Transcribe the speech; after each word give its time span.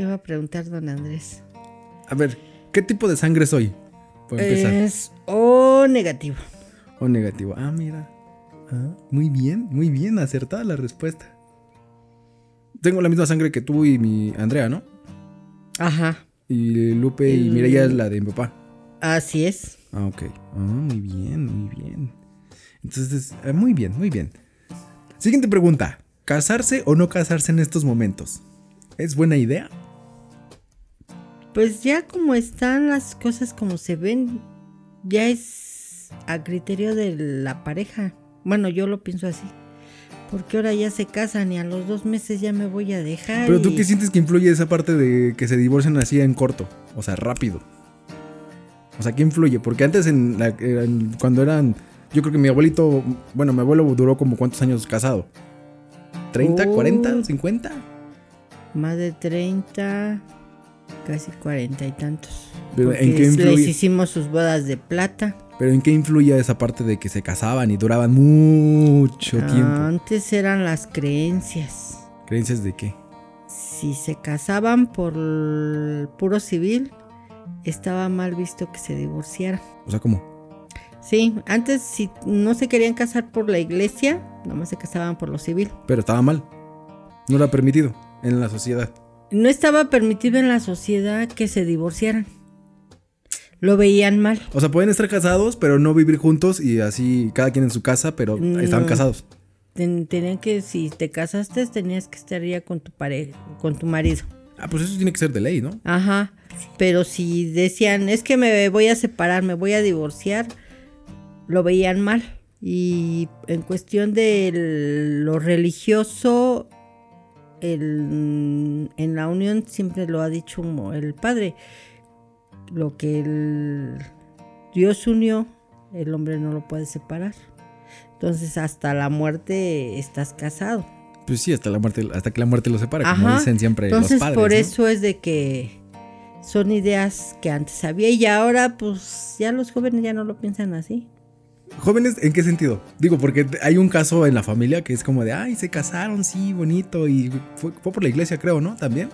¿Qué 0.00 0.06
va 0.06 0.14
a 0.14 0.22
preguntar 0.22 0.64
don 0.64 0.88
Andrés? 0.88 1.42
A 2.08 2.14
ver, 2.14 2.38
¿qué 2.72 2.80
tipo 2.80 3.06
de 3.06 3.18
sangre 3.18 3.44
soy? 3.44 3.70
Por 4.30 4.40
empezar. 4.40 4.72
Es 4.72 5.12
O 5.26 5.86
negativo. 5.86 6.36
O 7.00 7.06
negativo. 7.06 7.52
Ah, 7.54 7.70
mira. 7.70 8.08
Ah, 8.72 8.96
muy 9.10 9.28
bien, 9.28 9.68
muy 9.70 9.90
bien, 9.90 10.18
acertada 10.18 10.64
la 10.64 10.76
respuesta. 10.76 11.36
Tengo 12.80 13.02
la 13.02 13.10
misma 13.10 13.26
sangre 13.26 13.52
que 13.52 13.60
tú 13.60 13.84
y 13.84 13.98
mi 13.98 14.32
Andrea, 14.38 14.70
¿no? 14.70 14.82
Ajá. 15.78 16.16
Y 16.48 16.94
Lupe 16.94 17.28
y 17.28 17.48
El- 17.48 17.50
Mireya 17.52 17.84
es 17.84 17.92
la 17.92 18.08
de 18.08 18.22
mi 18.22 18.28
papá. 18.30 18.54
Así 19.02 19.44
es. 19.44 19.76
Ah, 19.92 20.06
ok. 20.06 20.22
Ah, 20.54 20.58
muy 20.60 20.98
bien, 20.98 21.44
muy 21.44 21.74
bien. 21.76 22.10
Entonces, 22.82 23.34
eh, 23.44 23.52
muy 23.52 23.74
bien, 23.74 23.92
muy 23.98 24.08
bien. 24.08 24.30
Siguiente 25.18 25.46
pregunta. 25.46 25.98
¿Casarse 26.24 26.84
o 26.86 26.94
no 26.94 27.10
casarse 27.10 27.52
en 27.52 27.58
estos 27.58 27.84
momentos? 27.84 28.40
¿Es 28.96 29.14
buena 29.14 29.36
idea? 29.36 29.68
Pues 31.54 31.82
ya 31.82 32.06
como 32.06 32.34
están 32.34 32.88
las 32.88 33.14
cosas 33.16 33.52
como 33.52 33.76
se 33.76 33.96
ven, 33.96 34.40
ya 35.02 35.26
es 35.28 36.10
a 36.26 36.42
criterio 36.44 36.94
de 36.94 37.16
la 37.16 37.64
pareja. 37.64 38.14
Bueno, 38.44 38.68
yo 38.68 38.86
lo 38.86 39.02
pienso 39.02 39.26
así. 39.26 39.46
Porque 40.30 40.58
ahora 40.58 40.72
ya 40.74 40.90
se 40.92 41.06
casan 41.06 41.50
y 41.50 41.58
a 41.58 41.64
los 41.64 41.88
dos 41.88 42.04
meses 42.04 42.40
ya 42.40 42.52
me 42.52 42.66
voy 42.66 42.92
a 42.92 43.02
dejar. 43.02 43.46
Pero 43.46 43.60
tú 43.60 43.74
qué 43.74 43.82
sientes 43.82 44.10
que 44.10 44.20
influye 44.20 44.48
esa 44.48 44.66
parte 44.68 44.94
de 44.94 45.34
que 45.36 45.48
se 45.48 45.56
divorcian 45.56 45.96
así 45.96 46.20
en 46.20 46.34
corto? 46.34 46.68
O 46.94 47.02
sea, 47.02 47.16
rápido. 47.16 47.60
O 48.98 49.02
sea, 49.02 49.12
¿qué 49.12 49.22
influye? 49.22 49.58
Porque 49.58 49.82
antes 49.82 50.06
en 50.06 50.38
la- 50.38 50.54
en- 50.60 51.14
cuando 51.20 51.42
eran... 51.42 51.74
Yo 52.12 52.22
creo 52.22 52.32
que 52.32 52.38
mi 52.38 52.48
abuelito... 52.48 53.02
Bueno, 53.34 53.52
mi 53.52 53.60
abuelo 53.60 53.82
duró 53.96 54.16
como 54.16 54.36
cuántos 54.36 54.62
años 54.62 54.86
casado. 54.86 55.26
¿30, 56.32 56.66
Oh. 56.68 56.74
40, 56.74 57.24
50? 57.24 57.72
Más 58.74 58.96
de 58.96 59.10
30, 59.12 60.20
casi 61.06 61.30
40 61.30 61.86
y 61.86 61.92
tantos. 61.92 62.50
Pero, 62.76 62.92
¿en 62.92 63.14
qué 63.14 63.20
les 63.20 63.34
influye? 63.34 63.70
hicimos 63.70 64.10
sus 64.10 64.28
bodas 64.28 64.66
de 64.66 64.76
plata. 64.76 65.36
Pero 65.58 65.72
¿en 65.72 65.82
qué 65.82 65.90
influye 65.90 66.36
esa 66.38 66.56
parte 66.56 66.84
de 66.84 66.98
que 66.98 67.08
se 67.08 67.22
casaban 67.22 67.70
y 67.70 67.76
duraban 67.76 68.12
mucho 68.12 69.38
tiempo? 69.38 69.82
Antes 69.82 70.32
eran 70.32 70.64
las 70.64 70.86
creencias. 70.86 71.98
¿Creencias 72.26 72.62
de 72.62 72.74
qué? 72.74 72.94
Si 73.46 73.94
se 73.94 74.14
casaban 74.14 74.86
por 74.86 75.14
el 75.14 76.08
puro 76.16 76.40
civil, 76.40 76.92
estaba 77.64 78.08
mal 78.08 78.34
visto 78.34 78.70
que 78.72 78.78
se 78.78 78.94
divorciaran. 78.94 79.60
O 79.86 79.90
sea, 79.90 80.00
¿cómo? 80.00 80.22
Sí, 81.00 81.34
antes 81.46 81.82
si 81.82 82.10
no 82.26 82.54
se 82.54 82.68
querían 82.68 82.94
casar 82.94 83.32
por 83.32 83.48
la 83.48 83.58
iglesia, 83.58 84.22
nomás 84.44 84.68
se 84.68 84.76
casaban 84.76 85.16
por 85.18 85.28
lo 85.28 85.38
civil. 85.38 85.70
Pero 85.86 86.00
estaba 86.00 86.22
mal. 86.22 86.44
No 87.28 87.36
era 87.36 87.50
permitido 87.50 87.92
en 88.22 88.40
la 88.40 88.48
sociedad. 88.48 88.90
No 89.30 89.48
estaba 89.48 89.90
permitido 89.90 90.38
en 90.38 90.48
la 90.48 90.60
sociedad 90.60 91.28
que 91.28 91.48
se 91.48 91.64
divorciaran. 91.64 92.26
Lo 93.60 93.76
veían 93.76 94.18
mal. 94.18 94.40
O 94.54 94.60
sea, 94.60 94.70
pueden 94.70 94.88
estar 94.90 95.08
casados, 95.08 95.56
pero 95.56 95.78
no 95.78 95.92
vivir 95.94 96.16
juntos 96.16 96.60
y 96.60 96.80
así 96.80 97.30
cada 97.34 97.50
quien 97.52 97.64
en 97.64 97.70
su 97.70 97.82
casa, 97.82 98.16
pero 98.16 98.36
estaban 98.58 98.84
No. 98.84 98.88
casados. 98.88 99.24
Ten- 99.74 100.06
tenían 100.06 100.38
que, 100.38 100.62
si 100.62 100.88
te 100.90 101.10
casaste, 101.10 101.66
tenías 101.66 102.08
que 102.08 102.18
estar 102.18 102.42
ya 102.42 102.62
con 102.62 102.80
tu 102.80 102.90
pareja, 102.90 103.38
con 103.60 103.78
tu 103.78 103.86
marido. 103.86 104.22
Ah, 104.58 104.66
pues 104.68 104.82
eso 104.84 104.96
tiene 104.96 105.12
que 105.12 105.18
ser 105.18 105.32
de 105.32 105.40
ley, 105.40 105.60
¿no? 105.60 105.78
Ajá. 105.84 106.32
Pero 106.78 107.04
si 107.04 107.50
decían, 107.52 108.08
es 108.08 108.22
que 108.22 108.36
me 108.36 108.68
voy 108.70 108.88
a 108.88 108.96
separar, 108.96 109.42
me 109.42 109.54
voy 109.54 109.74
a 109.74 109.82
divorciar, 109.82 110.48
lo 111.46 111.62
veían 111.62 112.00
mal. 112.00 112.22
Y 112.62 113.28
en 113.46 113.62
cuestión 113.62 114.12
de 114.12 114.50
lo 115.22 115.38
religioso, 115.38 116.68
el- 117.60 118.90
en 118.96 119.14
la 119.14 119.28
unión 119.28 119.64
siempre 119.66 120.06
lo 120.06 120.20
ha 120.22 120.28
dicho 120.28 120.62
el 120.92 121.14
padre. 121.14 121.54
Lo 122.72 122.96
que 122.96 123.20
el 123.20 123.98
Dios 124.74 125.06
unió, 125.06 125.46
el 125.92 126.14
hombre 126.14 126.38
no 126.38 126.52
lo 126.52 126.66
puede 126.68 126.86
separar. 126.86 127.34
Entonces 128.12 128.56
hasta 128.58 128.94
la 128.94 129.08
muerte 129.08 129.98
estás 129.98 130.32
casado. 130.34 130.86
Pues 131.26 131.40
sí, 131.42 131.52
hasta 131.52 131.70
la 131.70 131.78
muerte, 131.78 132.08
hasta 132.14 132.30
que 132.32 132.40
la 132.40 132.46
muerte 132.46 132.70
los 132.70 132.80
separa, 132.80 133.14
como 133.14 133.32
dicen 133.34 133.58
siempre 133.58 133.86
Entonces 133.86 134.12
los 134.12 134.20
padres. 134.20 134.36
por 134.36 134.50
¿no? 134.50 134.56
eso 134.56 134.88
es 134.88 135.00
de 135.00 135.18
que 135.18 135.80
son 136.42 136.70
ideas 136.72 137.36
que 137.40 137.50
antes 137.50 137.82
había 137.84 138.08
y 138.10 138.24
ahora 138.26 138.76
pues 138.78 139.36
ya 139.38 139.52
los 139.52 139.70
jóvenes 139.72 140.02
ya 140.02 140.12
no 140.12 140.24
lo 140.24 140.36
piensan 140.40 140.74
así. 140.74 141.06
Jóvenes, 141.78 142.16
¿en 142.20 142.32
qué 142.32 142.42
sentido? 142.42 142.82
Digo, 142.98 143.16
porque 143.18 143.46
hay 143.62 143.78
un 143.78 143.88
caso 143.88 144.26
en 144.26 144.34
la 144.34 144.42
familia 144.42 144.82
que 144.82 144.92
es 144.92 145.02
como 145.02 145.24
de, 145.24 145.32
ay, 145.32 145.54
se 145.56 145.70
casaron, 145.70 146.24
sí, 146.24 146.52
bonito. 146.52 147.08
Y 147.08 147.30
fue, 147.56 147.72
fue 147.82 147.92
por 147.92 148.02
la 148.02 148.08
iglesia, 148.10 148.38
creo, 148.38 148.60
¿no? 148.60 148.76
También. 148.76 149.08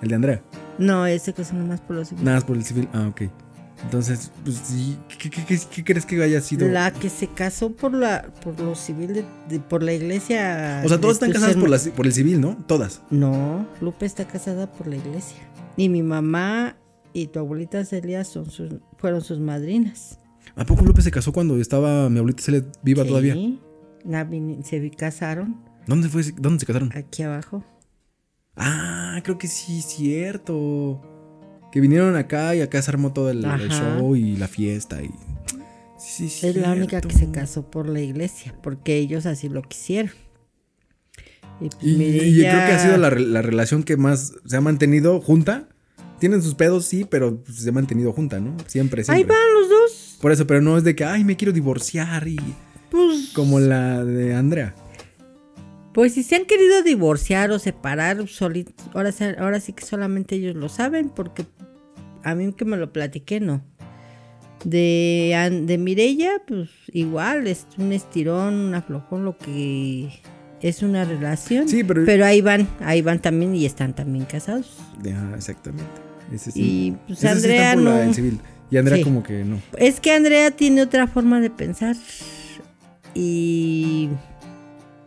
El 0.00 0.08
de 0.08 0.14
Andrea. 0.14 0.42
No, 0.78 1.06
ese 1.06 1.32
son 1.44 1.58
nomás 1.60 1.80
por 1.80 1.96
los 1.96 2.12
Nada 2.12 2.36
más 2.38 2.44
por 2.44 2.56
el 2.56 2.64
civil. 2.64 2.88
Ah, 2.92 3.06
ok. 3.08 3.22
Entonces, 3.82 4.30
pues. 4.44 4.62
¿Qué, 5.18 5.28
qué- 5.30 5.44
qué- 5.44 5.58
qué 5.70 5.84
crees 5.84 6.06
que 6.06 6.22
haya 6.22 6.40
sido? 6.40 6.66
La 6.68 6.90
que 6.92 7.10
se 7.10 7.26
casó 7.26 7.70
por 7.72 7.92
la 7.92 8.22
por 8.42 8.58
lo 8.60 8.74
civil 8.74 9.12
de, 9.12 9.24
de- 9.48 9.60
por 9.60 9.82
la 9.82 9.92
iglesia. 9.92 10.80
O 10.84 10.88
sea, 10.88 10.98
todas 11.00 11.16
están 11.16 11.30
tus 11.32 11.40
casadas 11.40 11.56
por, 11.60 11.68
la- 11.68 11.78
por 11.94 12.06
el 12.06 12.12
civil, 12.12 12.40
¿no? 12.40 12.56
Todas. 12.66 13.02
No, 13.10 13.66
Lupe 13.82 14.06
está 14.06 14.26
casada 14.26 14.70
por 14.72 14.86
la 14.86 14.96
iglesia. 14.96 15.36
Y 15.76 15.88
mi 15.90 16.02
mamá 16.02 16.76
y 17.12 17.26
tu 17.26 17.40
abuelita 17.40 17.84
Celia 17.84 18.24
son 18.24 18.50
sus, 18.50 18.74
fueron 18.96 19.20
sus 19.20 19.38
madrinas. 19.38 20.18
¿A 20.56 20.64
poco 20.64 20.84
López 20.84 21.04
se 21.04 21.10
casó 21.10 21.32
cuando 21.32 21.58
estaba 21.58 22.08
mi 22.10 22.18
abuelita 22.18 22.42
Celia 22.42 22.64
viva 22.82 23.02
Sí, 23.02 23.08
todavía? 23.08 23.36
la 24.04 24.28
se 24.64 24.90
casaron 24.90 25.56
¿Dónde 25.86 26.08
fue? 26.08 26.22
¿Dónde 26.38 26.60
se 26.60 26.66
casaron? 26.66 26.90
aquí 26.94 27.22
abajo. 27.22 27.64
Ah, 28.56 29.20
creo 29.24 29.36
que 29.38 29.48
sí, 29.48 29.82
cierto. 29.82 31.02
Que 31.72 31.80
vinieron 31.80 32.14
acá 32.16 32.54
y 32.54 32.60
acá 32.60 32.80
se 32.82 32.90
armó 32.90 33.12
todo 33.12 33.30
el, 33.30 33.42
show 33.70 34.14
y 34.16 34.36
la 34.36 34.46
fiesta 34.48 35.02
y. 35.02 35.10
Sí, 35.98 36.28
sí, 36.28 36.46
Es 36.46 36.56
la 36.56 36.72
única 36.72 37.00
que 37.00 37.12
se 37.12 37.30
casó 37.30 37.70
por 37.70 37.88
la 37.88 38.00
iglesia, 38.00 38.54
porque 38.62 38.96
ellos 38.96 39.26
así 39.26 39.48
lo 39.48 39.62
quisieron. 39.62 40.12
Y, 41.60 41.68
pues, 41.68 41.78
Y, 41.82 41.96
mire, 41.96 42.26
y 42.26 42.34
yo 42.36 42.42
ya- 42.42 42.50
creo 42.52 42.66
que 42.66 42.72
ha 42.72 42.78
sido 42.78 42.96
la, 42.96 43.10
re- 43.10 43.20
la 43.20 43.42
relación 43.42 43.82
que 43.82 43.96
más 43.96 44.34
se 44.44 44.56
ha 44.56 44.60
mantenido 44.60 45.20
junta. 45.20 45.68
Tienen 46.20 46.42
sus 46.42 46.54
pedos, 46.54 46.86
sí, 46.86 47.04
pero 47.08 47.42
se 47.52 47.68
ha 47.68 47.72
mantenido 47.72 48.12
junta, 48.12 48.38
¿no? 48.40 48.56
Siempre, 48.66 49.00
Ahí 49.00 49.04
siempre. 49.04 49.24
van 49.36 49.54
los 49.60 49.68
dos. 49.68 49.73
Por 50.20 50.32
eso, 50.32 50.46
pero 50.46 50.60
no 50.60 50.76
es 50.78 50.84
de 50.84 50.94
que, 50.94 51.04
ay, 51.04 51.24
me 51.24 51.36
quiero 51.36 51.52
divorciar 51.52 52.26
y. 52.28 52.38
Pues, 52.90 53.32
Como 53.34 53.58
la 53.60 54.04
de 54.04 54.34
Andrea. 54.34 54.74
pues 55.92 56.14
si 56.14 56.22
se 56.22 56.36
han 56.36 56.44
querido 56.44 56.82
divorciar 56.82 57.50
o 57.50 57.58
separar, 57.58 58.18
ahora, 58.94 59.60
sí 59.60 59.72
que 59.72 59.84
solamente 59.84 60.36
ellos 60.36 60.54
lo 60.56 60.68
saben, 60.68 61.08
porque 61.08 61.44
a 62.22 62.34
mí 62.34 62.52
que 62.52 62.64
me 62.64 62.76
lo 62.76 62.92
platiqué, 62.92 63.40
no. 63.40 63.62
De, 64.64 65.62
de 65.66 65.78
Mirella, 65.78 66.30
pues 66.46 66.70
igual, 66.92 67.46
es 67.46 67.66
un 67.76 67.92
estirón, 67.92 68.54
un 68.54 68.74
aflojón, 68.74 69.24
lo 69.24 69.36
que 69.36 70.08
es 70.62 70.82
una 70.82 71.04
relación. 71.04 71.68
Sí, 71.68 71.84
pero- 71.84 72.04
Pero 72.06 72.24
ahí 72.24 72.40
van, 72.40 72.66
ahí 72.80 73.02
van 73.02 73.20
también 73.20 73.54
y 73.54 73.66
están 73.66 73.94
también 73.94 74.24
casados. 74.24 74.78
Ah, 75.12 75.32
exactamente. 75.36 75.84
Ese 76.32 76.50
sí. 76.52 76.62
Y 76.62 76.90
pues 77.06 77.18
Ese 77.22 77.26
sí 77.26 77.26
está 77.26 77.32
Andrea 77.32 77.74
por 77.74 77.82
la 77.82 77.90
no. 77.90 77.96
del 77.98 78.14
civil. 78.14 78.40
Y 78.74 78.78
Andrea, 78.78 78.98
Sí. 78.98 79.04
como 79.04 79.22
que 79.22 79.44
no. 79.44 79.60
Es 79.78 80.00
que 80.00 80.12
Andrea 80.12 80.50
tiene 80.50 80.82
otra 80.82 81.06
forma 81.06 81.40
de 81.40 81.48
pensar 81.48 81.94
y 83.14 84.10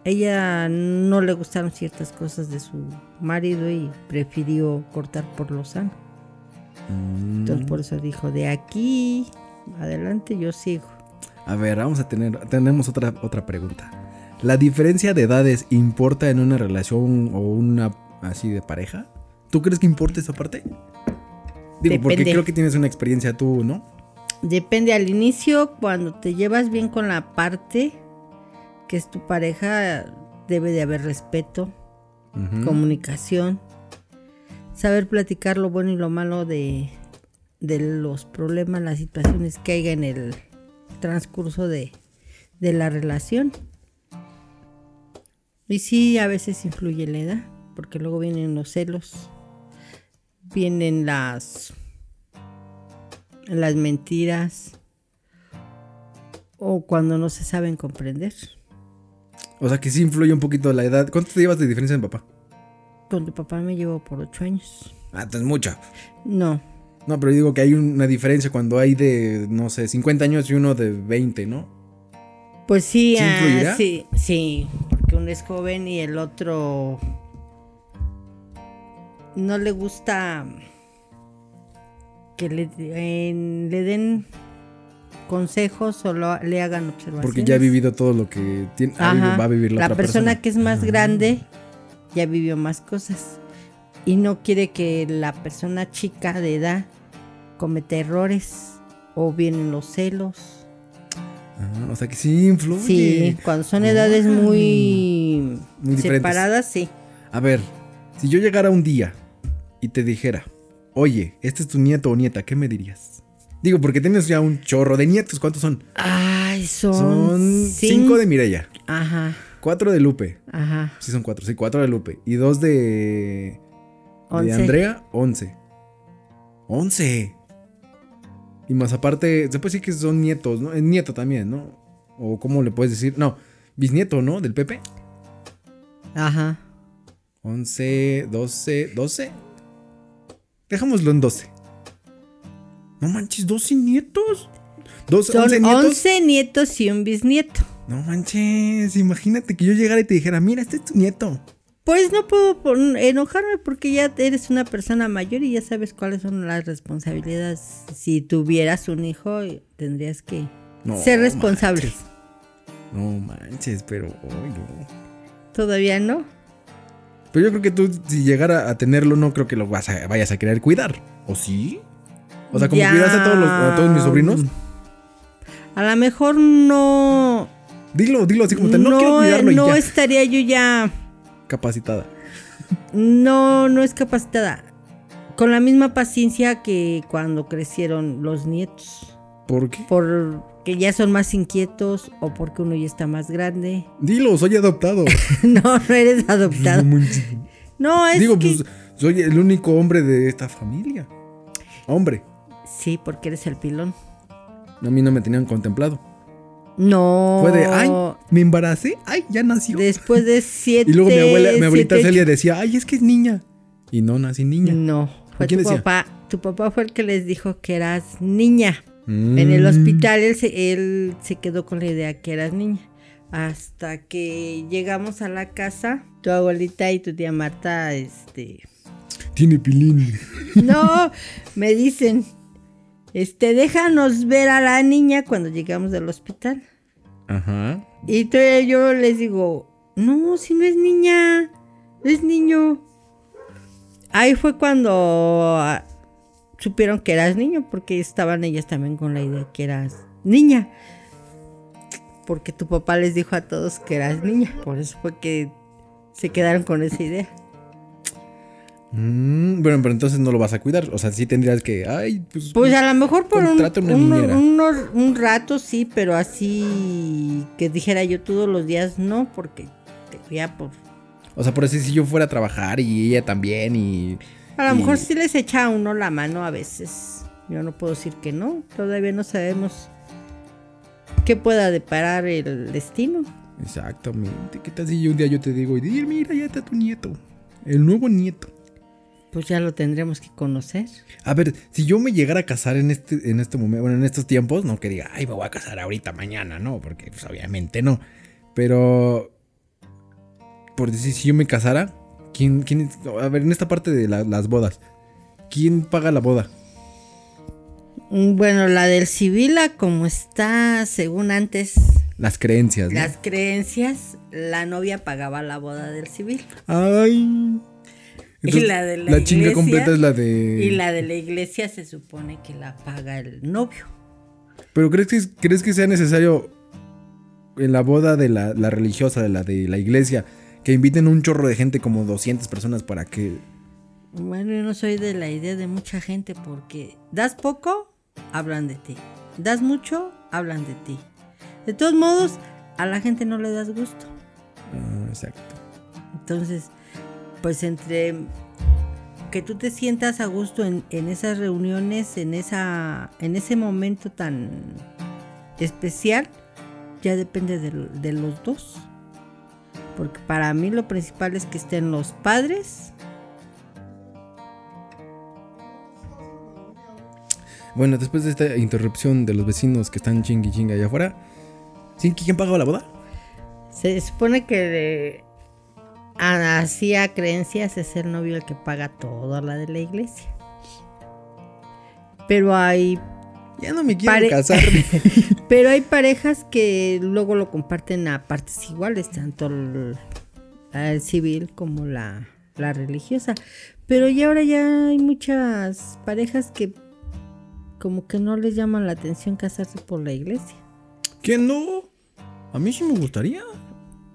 ella 0.06 0.70
no 0.70 1.20
le 1.20 1.34
gustaron 1.34 1.72
ciertas 1.72 2.14
cosas 2.14 2.50
de 2.50 2.62
su 2.62 2.78
marido 3.20 3.70
y 3.70 3.92
prefirió 4.08 4.86
cortar 4.94 5.26
por 5.36 5.52
lo 5.52 5.66
sano. 5.66 5.92
Mm. 6.88 7.40
Entonces 7.40 7.66
por 7.68 7.82
eso 7.82 7.98
dijo, 7.98 8.32
de 8.32 8.48
aquí 8.48 9.26
adelante 9.82 10.38
yo 10.38 10.54
sigo. 10.54 10.86
A 11.46 11.58
ver, 11.58 11.78
vamos 11.78 12.00
a 12.00 12.08
tener, 12.08 12.38
tenemos 12.48 12.88
otra, 12.88 13.14
otra 13.22 13.46
pregunta. 13.46 13.92
¿La 14.42 14.56
diferencia 14.56 15.14
de 15.14 15.24
edades 15.24 15.66
importa 15.72 16.30
en 16.30 16.40
una 16.40 16.58
relación 16.58 17.32
o 17.34 17.40
una 17.40 17.92
así 18.22 18.50
de 18.50 18.62
pareja? 18.62 19.08
¿Tú 19.50 19.62
crees 19.62 19.80
que 19.80 19.88
importa 19.88 20.22
esa 20.22 20.32
parte? 20.32 20.64
Digo, 21.90 22.02
porque 22.02 22.18
Depende. 22.18 22.32
creo 22.32 22.46
que 22.46 22.54
tienes 22.54 22.76
una 22.76 22.88
experiencia 22.88 23.34
tú, 23.34 23.64
¿no? 23.64 23.86
Depende 24.42 24.94
al 24.94 25.10
inicio, 25.10 25.76
cuando 25.80 26.14
te 26.16 26.36
llevas 26.36 26.70
bien 26.70 26.90
con 26.90 27.08
la 27.08 27.34
parte 27.34 27.94
que 28.88 28.98
es 28.98 29.10
tu 29.12 29.26
pareja, 29.26 30.06
debe 30.48 30.72
de 30.72 30.82
haber 30.82 31.04
respeto, 31.04 31.72
comunicación, 32.64 33.60
saber 34.74 35.08
platicar 35.08 35.58
lo 35.58 35.70
bueno 35.70 35.92
y 35.92 35.96
lo 35.96 36.10
malo 36.10 36.46
de, 36.46 36.90
de 37.60 37.80
los 37.80 38.26
problemas, 38.26 38.82
las 38.82 39.00
situaciones 39.00 39.58
que 39.58 39.74
haya 39.74 39.92
en 39.92 40.04
el 40.04 40.36
transcurso 41.00 41.68
de, 41.68 41.92
de 42.60 42.74
la 42.74 42.90
relación. 42.90 43.52
Y 45.68 45.80
sí, 45.80 46.18
a 46.18 46.28
veces 46.28 46.64
influye 46.64 47.08
la 47.08 47.18
edad, 47.18 47.46
porque 47.76 48.00
luego 48.00 48.20
vienen 48.20 48.56
los 48.56 48.72
celos, 48.72 49.30
vienen 50.54 51.06
las, 51.06 51.74
las 53.48 53.76
mentiras, 53.76 54.80
o 56.58 56.82
cuando 56.86 57.18
no 57.18 57.30
se 57.30 57.44
saben 57.44 57.76
comprender. 57.76 58.34
O 59.60 59.70
sea, 59.70 59.80
que 59.80 59.90
sí 59.90 60.02
influye 60.02 60.34
un 60.34 60.40
poquito 60.40 60.72
la 60.74 60.84
edad. 60.84 61.10
¿Cuánto 61.12 61.32
te 61.34 61.40
llevas 61.40 61.60
de 61.60 61.68
diferencia 61.68 61.96
en 61.96 62.02
papá? 62.02 62.24
Con 63.10 63.26
tu 63.26 63.34
papá 63.34 63.60
me 63.62 63.76
llevo 63.76 64.04
por 64.04 64.20
ocho 64.20 64.44
años. 64.44 64.94
Ah, 65.14 65.24
entonces 65.24 65.48
mucho. 65.48 65.76
No. 66.26 66.62
No, 67.08 67.20
pero 67.20 67.32
digo 67.32 67.54
que 67.54 67.62
hay 67.62 67.74
una 67.74 68.06
diferencia 68.06 68.50
cuando 68.50 68.80
hay 68.80 68.94
de, 68.94 69.48
no 69.50 69.70
sé, 69.70 69.88
50 69.88 70.26
años 70.26 70.50
y 70.50 70.56
uno 70.56 70.76
de 70.76 70.92
20, 70.92 71.46
¿no? 71.46 71.78
Pues 72.68 72.84
sí, 72.84 73.16
¿Sí 73.18 73.24
ah, 73.24 73.76
sí, 73.78 74.06
sí, 74.14 74.68
porque 74.90 75.16
uno 75.16 75.30
es 75.30 75.42
joven 75.42 75.88
y 75.88 76.02
el 76.02 76.18
otro 76.18 77.00
no 79.38 79.58
le 79.58 79.72
gusta 79.72 80.46
que 82.38 82.50
le, 82.50 82.70
en- 83.30 83.70
le 83.72 83.82
den 83.84 84.26
consejos 85.30 86.06
o 86.06 86.14
lo- 86.14 86.42
le 86.44 86.62
hagan 86.62 86.90
observaciones. 86.90 87.22
Porque 87.26 87.44
ya 87.44 87.56
ha 87.56 87.58
vivido 87.60 87.92
todo 87.94 88.14
lo 88.14 88.30
que 88.30 88.68
tiene, 88.76 88.94
ha 89.00 89.12
vivido- 89.14 89.28
Ajá. 89.28 89.38
va 89.38 89.44
a 89.44 89.48
vivir 89.48 89.72
la, 89.72 89.80
la 89.82 89.86
otra 89.88 89.96
persona, 89.98 90.26
persona. 90.26 90.42
que 90.42 90.50
es 90.50 90.58
más 90.58 90.84
grande 90.84 91.40
ya 92.16 92.26
vivió 92.26 92.56
más 92.58 92.82
cosas 92.82 93.40
y 94.06 94.16
no 94.16 94.42
quiere 94.42 94.70
que 94.72 95.06
la 95.10 95.34
persona 95.34 95.90
chica 95.92 96.40
de 96.40 96.56
edad 96.56 96.86
cometa 97.58 97.96
errores 97.98 98.74
o 99.16 99.34
vienen 99.34 99.72
los 99.72 99.86
celos. 99.88 100.66
Ah, 101.60 101.92
o 101.92 101.96
sea 101.96 102.08
que 102.08 102.16
sí 102.16 102.48
influye. 102.48 102.82
Sí, 102.84 103.38
cuando 103.44 103.64
son 103.64 103.84
edades 103.84 104.26
muy, 104.26 105.60
Muy 105.82 105.98
separadas, 105.98 106.70
sí. 106.72 106.88
A 107.32 107.40
ver, 107.40 107.60
si 108.20 108.30
yo 108.30 108.40
llegara 108.40 108.70
un 108.70 108.84
día 108.84 109.14
y 109.88 109.90
te 109.90 110.04
dijera, 110.04 110.44
oye, 110.94 111.36
este 111.42 111.62
es 111.64 111.70
tu 111.70 111.80
nieto 111.80 112.12
o 112.12 112.16
nieta, 112.18 112.44
¿qué 112.44 112.56
me 112.58 112.68
dirías? 112.68 113.24
Digo, 113.64 113.80
porque 113.80 114.02
tienes 114.02 114.28
ya 114.28 114.42
un 114.42 114.60
chorro 114.60 114.98
de 114.98 115.08
nietos, 115.08 115.40
¿cuántos 115.40 115.62
son? 115.62 115.84
Ay, 115.96 116.66
son, 116.68 116.94
Son 116.94 117.40
cin- 117.40 117.70
cinco 117.72 118.18
de 118.18 118.26
Mireya, 118.26 118.70
Ajá, 118.86 119.34
cuatro 119.62 119.92
de 119.94 120.00
Lupe. 120.02 120.40
ajá. 120.52 120.92
Sí, 121.00 121.12
son 121.12 121.24
cuatro, 121.24 121.46
sí, 121.46 121.56
cuatro 121.56 121.80
de 121.82 121.88
Lupe. 121.88 122.20
Y 122.26 122.36
dos 122.36 122.60
de. 122.60 122.70
de 122.70 123.60
Once. 124.30 124.54
Andrea, 124.54 125.04
once. 125.14 125.56
Once. 126.68 127.34
Y 128.68 128.74
más 128.74 128.92
aparte, 128.92 129.44
se 129.50 129.60
puede 129.60 129.72
decir 129.72 129.82
que 129.82 129.94
son 129.94 130.20
nietos, 130.20 130.60
¿no? 130.60 130.74
Es 130.74 130.84
nieto 130.84 131.14
también, 131.14 131.50
¿no? 131.50 131.80
O 132.20 132.38
cómo 132.40 132.62
le 132.62 132.72
puedes 132.72 132.92
decir. 132.92 133.14
No, 133.18 133.38
bisnieto, 133.78 134.22
¿no? 134.22 134.42
Del 134.42 134.54
Pepe. 134.54 134.82
Ajá. 136.14 136.60
11, 137.44 138.28
12, 138.30 138.92
12. 138.94 139.32
Dejámoslo 140.70 141.12
en 141.12 141.22
12. 141.22 141.50
No 143.00 143.10
manches, 143.10 143.46
12 143.48 143.76
nietos. 143.76 144.50
Dos, 145.08 145.28
Son 145.28 145.44
11 145.44 145.60
nietos. 145.60 145.86
11 145.86 146.22
nietos 146.22 146.82
y 146.82 146.90
un 146.92 147.04
bisnieto. 147.04 147.62
No 147.88 148.02
manches, 148.02 148.96
imagínate 148.98 149.56
que 149.56 149.64
yo 149.66 149.74
llegara 149.74 150.02
y 150.02 150.04
te 150.04 150.14
dijera, 150.16 150.42
mira, 150.42 150.62
este 150.62 150.78
es 150.78 150.86
tu 150.86 150.98
nieto. 150.98 151.40
Pues 151.86 152.12
no 152.12 152.28
puedo 152.28 152.60
enojarme 152.98 153.58
porque 153.64 153.94
ya 153.94 154.14
eres 154.18 154.50
una 154.50 154.66
persona 154.66 155.08
mayor 155.08 155.42
y 155.44 155.54
ya 155.54 155.62
sabes 155.62 155.94
cuáles 155.94 156.22
son 156.24 156.46
las 156.46 156.66
responsabilidades. 156.66 157.62
Si 157.96 158.20
tuvieras 158.20 158.90
un 158.90 159.06
hijo, 159.06 159.40
tendrías 159.78 160.22
que 160.22 160.50
No 160.84 161.02
ser 161.02 161.22
responsable. 161.22 161.84
manches. 161.84 162.02
No 162.92 163.20
manches, 163.20 163.84
pero. 163.84 164.08
ay, 164.24 164.50
no. 164.50 164.88
Todavía 165.54 166.00
no. 166.02 166.26
Pero 167.38 167.50
yo 167.50 167.52
creo 167.52 167.62
que 167.62 167.70
tú, 167.70 167.88
si 168.08 168.24
llegara 168.24 168.68
a 168.68 168.80
tenerlo, 168.80 169.16
no 169.16 169.32
creo 169.32 169.46
que 169.46 169.56
lo 169.56 169.68
vas 169.68 169.90
a- 169.90 170.08
vayas 170.08 170.32
a 170.32 170.38
querer 170.38 170.60
cuidar. 170.60 171.04
¿O 171.28 171.36
sí? 171.36 171.82
O 172.52 172.58
sea, 172.58 172.68
como 172.68 172.80
Ya. 172.82 172.90
cuidaste 172.90 173.20
a 173.20 173.24
todos, 173.26 173.38
los- 173.38 173.48
a 173.48 173.76
todos 173.76 173.92
mis 173.92 174.02
sobrinos. 174.02 174.42
A 175.76 175.84
lo 175.84 175.96
mejor 175.98 176.34
no. 176.36 177.48
Dilo, 177.94 178.26
dilo 178.26 178.46
así 178.46 178.56
como 178.56 178.70
te, 178.72 178.80
no, 178.80 178.90
no, 178.90 178.98
quiero 178.98 179.18
cuidarlo 179.20 179.52
y 179.52 179.56
no 179.56 179.68
ya. 179.68 179.78
estaría 179.78 180.24
yo 180.24 180.40
ya. 180.40 180.90
Capacitada. 181.46 182.08
No, 182.92 183.70
no 183.70 183.84
es 183.84 183.94
capacitada. 183.94 184.64
Con 185.36 185.52
la 185.52 185.60
misma 185.60 185.94
paciencia 185.94 186.64
que 186.64 187.04
cuando 187.08 187.48
crecieron 187.48 188.24
los 188.24 188.48
nietos. 188.48 189.16
¿Por 189.48 189.70
qué? 189.70 189.86
Porque 190.68 190.82
ya 190.82 190.92
son 190.92 191.14
más 191.14 191.34
inquietos 191.34 192.12
o 192.20 192.34
porque 192.34 192.62
uno 192.62 192.76
ya 192.76 192.86
está 192.86 193.08
más 193.08 193.32
grande. 193.32 193.86
Dilo, 194.02 194.38
soy 194.38 194.58
adoptado. 194.58 195.06
no, 195.44 195.62
no 195.64 195.96
eres 195.96 196.26
adoptado. 196.28 196.84
No 197.80 198.06
es 198.06 198.20
Digo, 198.20 198.38
que... 198.38 198.48
pues 198.48 198.64
soy 198.98 199.22
el 199.22 199.40
único 199.40 199.72
hombre 199.72 200.02
de 200.02 200.28
esta 200.28 200.50
familia. 200.50 201.08
Hombre. 201.86 202.22
Sí, 202.66 203.00
porque 203.02 203.30
eres 203.30 203.48
el 203.48 203.56
pilón. 203.56 203.94
A 204.28 204.90
mí 204.90 205.02
no 205.02 205.10
me 205.10 205.22
tenían 205.22 205.46
contemplado. 205.46 206.02
No. 206.76 207.38
Fue 207.44 207.54
de, 207.54 207.66
ay, 207.66 207.90
me 208.30 208.42
embaracé, 208.42 208.98
ay, 209.06 209.24
ya 209.30 209.44
nació. 209.44 209.78
Después 209.78 210.26
de 210.26 210.42
siete... 210.42 210.92
y 210.92 210.94
luego 210.96 211.12
mi 211.12 211.20
abuela, 211.20 211.52
mi 211.54 211.66
abuelita 211.66 211.96
siete, 211.96 212.10
Celia 212.10 212.26
decía, 212.26 212.60
ay, 212.60 212.76
es 212.76 212.86
que 212.86 212.98
es 212.98 213.02
niña. 213.02 213.42
Y 213.90 214.02
no 214.02 214.20
nací 214.20 214.44
niña. 214.44 214.74
No, 214.74 215.10
fue 215.38 215.48
quién 215.48 215.64
tu 215.64 215.70
decía? 215.70 215.82
papá. 215.82 216.28
Tu 216.28 216.42
papá 216.42 216.72
fue 216.72 216.84
el 216.84 216.92
que 216.92 217.04
les 217.04 217.26
dijo 217.26 217.62
que 217.62 217.76
eras 217.78 218.20
niña. 218.20 218.84
En 219.08 219.38
el 219.40 219.64
Mm. 219.64 219.68
hospital 219.68 220.20
él 220.20 220.36
se, 220.36 220.74
él 220.74 221.16
se 221.22 221.36
quedó 221.38 221.66
con 221.66 221.80
la 221.80 221.86
idea 221.86 222.22
que 222.22 222.34
eras 222.34 222.54
niña. 222.54 222.80
Hasta 223.32 224.00
que 224.04 224.66
llegamos 224.70 225.22
a 225.22 225.30
la 225.30 225.50
casa, 225.50 226.04
tu 226.22 226.30
abuelita 226.32 226.92
y 226.92 227.00
tu 227.00 227.14
tía 227.16 227.32
Marta, 227.32 227.94
este... 227.94 228.60
Tiene 229.34 229.60
pilín. 229.60 230.14
No, 230.56 231.12
me 231.56 231.74
dicen, 231.76 232.26
este, 233.14 233.54
déjanos 233.54 234.26
ver 234.26 234.50
a 234.50 234.62
la 234.62 234.82
niña 234.84 235.24
cuando 235.24 235.50
llegamos 235.50 235.92
del 235.92 236.08
hospital. 236.10 236.64
Ajá. 237.28 237.86
Y 238.08 238.26
todavía 238.26 238.62
yo 238.62 238.94
les 238.94 239.18
digo, 239.20 239.70
no, 239.96 240.38
si 240.38 240.54
no 240.54 240.64
es 240.64 240.76
niña, 240.76 241.52
es 242.04 242.24
niño. 242.24 242.82
Ahí 244.12 244.36
fue 244.36 244.58
cuando 244.58 245.60
supieron 246.58 247.00
que 247.00 247.14
eras 247.14 247.36
niño, 247.36 247.68
porque 247.70 248.00
estaban 248.00 248.44
ellas 248.44 248.68
también 248.68 248.98
con 248.98 249.14
la 249.14 249.22
idea 249.22 249.48
que 249.54 249.64
eras 249.64 249.96
niña. 250.24 250.70
Porque 252.26 252.52
tu 252.52 252.68
papá 252.68 252.98
les 252.98 253.16
dijo 253.16 253.36
a 253.36 253.42
todos 253.42 253.80
que 253.80 253.96
eras 253.96 254.24
niña. 254.24 254.54
Por 254.64 254.78
eso 254.80 254.98
fue 255.02 255.18
que 255.20 255.50
se 256.14 256.30
quedaron 256.30 256.64
con 256.64 256.84
esa 256.84 257.02
idea. 257.02 257.30
Mm, 258.92 259.62
bueno, 259.62 259.80
pero 259.82 259.92
entonces 259.92 260.18
no 260.20 260.32
lo 260.32 260.40
vas 260.40 260.54
a 260.54 260.60
cuidar. 260.60 260.90
O 260.94 260.98
sea, 260.98 261.12
sí 261.12 261.26
tendrías 261.26 261.62
que, 261.62 261.88
ay, 261.88 262.24
pues. 262.32 262.52
Pues 262.54 262.74
a 262.74 262.94
lo 262.94 263.00
mejor 263.00 263.28
por 263.28 263.44
un, 263.44 263.58
rato 265.16 265.60
sí, 265.60 265.90
pero 265.94 266.16
así 266.16 267.46
que 267.58 267.70
dijera 267.70 268.04
yo 268.04 268.22
todos 268.22 268.48
los 268.48 268.66
días 268.66 268.98
no, 268.98 269.28
porque 269.36 269.66
te 270.10 270.20
veía 270.30 270.58
por... 270.58 270.72
O 271.36 271.44
sea, 271.44 271.54
por 271.54 271.66
decir, 271.66 271.82
si 271.82 271.92
yo 271.92 272.06
fuera 272.06 272.26
a 272.26 272.30
trabajar 272.30 272.80
y 272.80 273.10
ella 273.10 273.24
también 273.24 273.76
y. 273.76 274.18
A 274.58 274.68
lo 274.70 274.76
y- 274.76 274.80
mejor 274.80 274.98
sí 274.98 275.14
les 275.14 275.36
echa 275.36 275.66
a 275.66 275.70
uno 275.70 275.94
la 275.94 276.10
mano 276.10 276.44
a 276.46 276.52
veces. 276.52 277.24
Yo 277.50 277.64
no 277.64 277.78
puedo 277.78 277.94
decir 277.94 278.14
que 278.16 278.32
no. 278.32 278.64
Todavía 278.76 279.12
no 279.12 279.24
sabemos 279.24 279.90
qué 281.26 281.36
pueda 281.36 281.72
deparar 281.72 282.26
el 282.26 282.72
destino. 282.72 283.22
Exactamente. 283.62 284.60
¿Qué 284.64 284.72
tal 284.72 284.88
si 284.88 285.02
yo 285.02 285.12
un 285.12 285.18
día 285.18 285.28
yo 285.28 285.40
te 285.40 285.54
digo, 285.54 285.76
mira, 285.76 286.34
ya 286.34 286.46
está 286.46 286.62
tu 286.64 286.76
nieto? 286.76 287.14
El 287.66 287.86
nuevo 287.86 288.10
nieto. 288.10 288.50
Pues 289.32 289.46
ya 289.48 289.60
lo 289.60 289.74
tendremos 289.74 290.20
que 290.22 290.30
conocer. 290.36 290.86
A 291.24 291.34
ver, 291.34 291.54
si 291.72 291.86
yo 291.86 292.00
me 292.00 292.12
llegara 292.12 292.42
a 292.42 292.44
casar 292.44 292.78
en 292.78 292.92
este, 292.92 293.30
en 293.30 293.40
este 293.40 293.58
momento, 293.58 293.82
bueno, 293.84 293.98
en 293.98 294.04
estos 294.06 294.26
tiempos, 294.26 294.64
no 294.66 294.80
que 294.80 294.90
diga, 294.90 295.10
ay, 295.14 295.28
me 295.28 295.34
voy 295.34 295.46
a 295.46 295.50
casar 295.50 295.80
ahorita, 295.80 296.12
mañana, 296.14 296.60
no, 296.60 296.80
porque 296.80 297.12
pues 297.12 297.24
obviamente 297.26 297.82
no. 297.82 298.00
Pero, 298.56 299.32
por 300.76 300.92
decir, 300.92 301.14
si 301.14 301.28
yo 301.28 301.34
me 301.34 301.46
casara, 301.46 301.94
¿quién, 302.38 302.62
quién, 302.62 302.90
a 303.20 303.28
ver, 303.30 303.42
en 303.42 303.52
esta 303.52 303.68
parte 303.68 303.90
de 303.92 304.08
la- 304.08 304.24
las 304.24 304.48
bodas, 304.48 304.80
¿quién 305.50 305.82
paga 305.84 306.12
la 306.12 306.20
boda? 306.20 306.48
Mm, 308.10 308.36
Bueno, 308.36 308.68
la 308.68 308.86
del 308.86 309.08
civil, 309.08 309.58
a 309.58 309.70
como 309.76 310.06
está, 310.06 310.86
según 310.86 311.32
antes, 311.32 311.74
Las 312.18 312.38
creencias, 312.38 312.90
¿no? 312.90 312.96
las 313.00 313.18
creencias, 313.22 314.18
la 314.32 314.66
novia 314.66 315.04
pagaba 315.04 315.42
la 315.44 315.58
boda 315.58 315.92
del 315.92 316.08
civil. 316.08 316.42
Ay. 316.68 317.60
Y 318.44 318.60
la 318.62 318.84
de 318.86 318.98
la 318.98 319.24
chinga 319.24 319.42
iglesia, 319.50 319.54
completa 319.54 319.92
es 319.92 320.00
la 320.00 320.14
de... 320.14 320.60
Y 320.64 320.70
la 320.70 320.92
de 320.94 321.02
la 321.02 321.16
iglesia 321.16 321.68
se 321.68 321.86
supone 321.86 322.38
que 322.46 322.54
la 322.54 322.78
paga 322.78 323.18
el 323.20 323.42
novio. 323.52 323.86
Pero 324.74 324.92
¿crees 324.92 325.08
que, 325.08 325.20
¿crees 325.42 325.64
que 325.64 325.74
sea 325.74 325.88
necesario 325.88 326.48
en 327.58 327.72
la 327.72 327.82
boda 327.82 328.16
de 328.16 328.30
la, 328.30 328.54
la 328.54 328.70
religiosa, 328.70 329.24
de 329.24 329.30
la 329.30 329.42
de 329.44 329.68
la 329.68 329.80
iglesia, 329.80 330.24
que 330.68 330.74
inviten 330.74 331.08
un 331.08 331.22
chorro 331.22 331.48
de 331.48 331.56
gente 331.56 331.80
como 331.80 332.04
200 332.04 332.46
personas 332.50 332.84
para 332.84 333.06
que... 333.06 333.38
Bueno, 334.12 334.52
yo 334.52 334.64
no 334.64 334.74
soy 334.74 334.98
de 334.98 335.14
la 335.14 335.30
idea 335.30 335.56
de 335.56 335.66
mucha 335.66 336.02
gente 336.02 336.36
porque 336.36 336.98
das 337.14 337.36
poco, 337.36 337.96
hablan 338.34 338.68
de 338.68 338.76
ti. 338.76 338.98
Das 339.38 339.62
mucho, 339.62 340.12
hablan 340.30 340.66
de 340.66 340.74
ti. 340.86 341.00
De 341.66 341.74
todos 341.74 341.94
modos, 341.94 342.38
a 342.78 342.86
la 342.86 343.00
gente 343.00 343.24
no 343.24 343.38
le 343.38 343.50
das 343.50 343.74
gusto. 343.74 344.08
Ah, 344.74 345.06
exacto. 345.08 345.56
Entonces, 346.20 346.66
pues 347.42 347.64
entre 347.64 348.16
que 349.32 349.42
tú 349.42 349.56
te 349.56 349.72
sientas 349.72 350.20
a 350.20 350.26
gusto 350.26 350.66
en, 350.66 350.84
en 350.90 351.08
esas 351.08 351.38
reuniones, 351.38 352.18
en, 352.18 352.34
esa, 352.34 353.10
en 353.22 353.38
ese 353.38 353.56
momento 353.56 354.12
tan 354.12 354.50
especial, 355.60 356.28
ya 357.02 357.16
depende 357.16 357.58
de, 357.58 357.72
de 357.72 358.12
los 358.12 358.44
dos. 358.44 358.82
Porque 359.98 360.20
para 360.20 360.54
mí 360.54 360.70
lo 360.70 360.88
principal 360.88 361.36
es 361.36 361.48
que 361.48 361.58
estén 361.58 361.92
los 361.92 362.14
padres. 362.24 362.94
Bueno, 367.74 367.98
después 367.98 368.24
de 368.24 368.30
esta 368.30 368.56
interrupción 368.56 369.26
de 369.26 369.34
los 369.34 369.46
vecinos 369.46 369.90
que 369.90 369.98
están 369.98 370.24
chingui 370.24 370.52
chinga 370.52 370.76
allá 370.76 370.86
afuera, 370.86 371.16
¿sí? 371.98 372.14
¿quién 372.14 372.38
pagó 372.38 372.58
la 372.58 372.66
boda? 372.66 372.86
Se 373.72 374.00
supone 374.02 374.46
que 374.46 374.58
de... 374.58 375.24
hacía 376.18 377.14
creencias 377.14 377.78
es 377.78 377.96
el 377.96 378.12
novio 378.12 378.36
el 378.36 378.46
que 378.46 378.56
paga 378.56 378.90
toda 378.90 379.42
la 379.42 379.56
de 379.56 379.68
la 379.68 379.80
iglesia. 379.80 380.28
Pero 382.28 382.56
hay 382.56 383.00
ya 383.62 383.74
no 383.74 383.84
me 383.84 383.98
quiero 383.98 384.14
Pare- 384.14 384.30
casar. 384.30 384.64
Pero 385.50 385.70
hay 385.70 385.82
parejas 385.82 386.46
que 386.52 387.00
luego 387.02 387.36
lo 387.36 387.50
comparten 387.50 388.08
a 388.08 388.28
partes 388.28 388.70
iguales, 388.70 389.10
tanto 389.12 389.48
el, 389.48 389.96
el 390.74 391.02
civil 391.02 391.50
como 391.56 391.86
la, 391.86 392.28
la 392.58 392.74
religiosa. 392.74 393.34
Pero 393.88 394.10
ya 394.10 394.28
ahora 394.28 394.44
ya 394.44 394.88
hay 394.88 395.00
muchas 395.00 395.98
parejas 396.06 396.52
que 396.52 396.74
como 397.80 398.08
que 398.08 398.20
no 398.20 398.38
les 398.38 398.56
llaman 398.56 398.86
la 398.86 398.94
atención 398.94 399.36
casarse 399.38 399.80
por 399.80 400.02
la 400.04 400.12
iglesia. 400.12 400.56
¿Quién 401.22 401.48
no? 401.48 401.84
A 402.54 402.60
mí 402.60 402.74
sí 402.74 402.84
me 402.84 402.98
gustaría. 403.00 403.42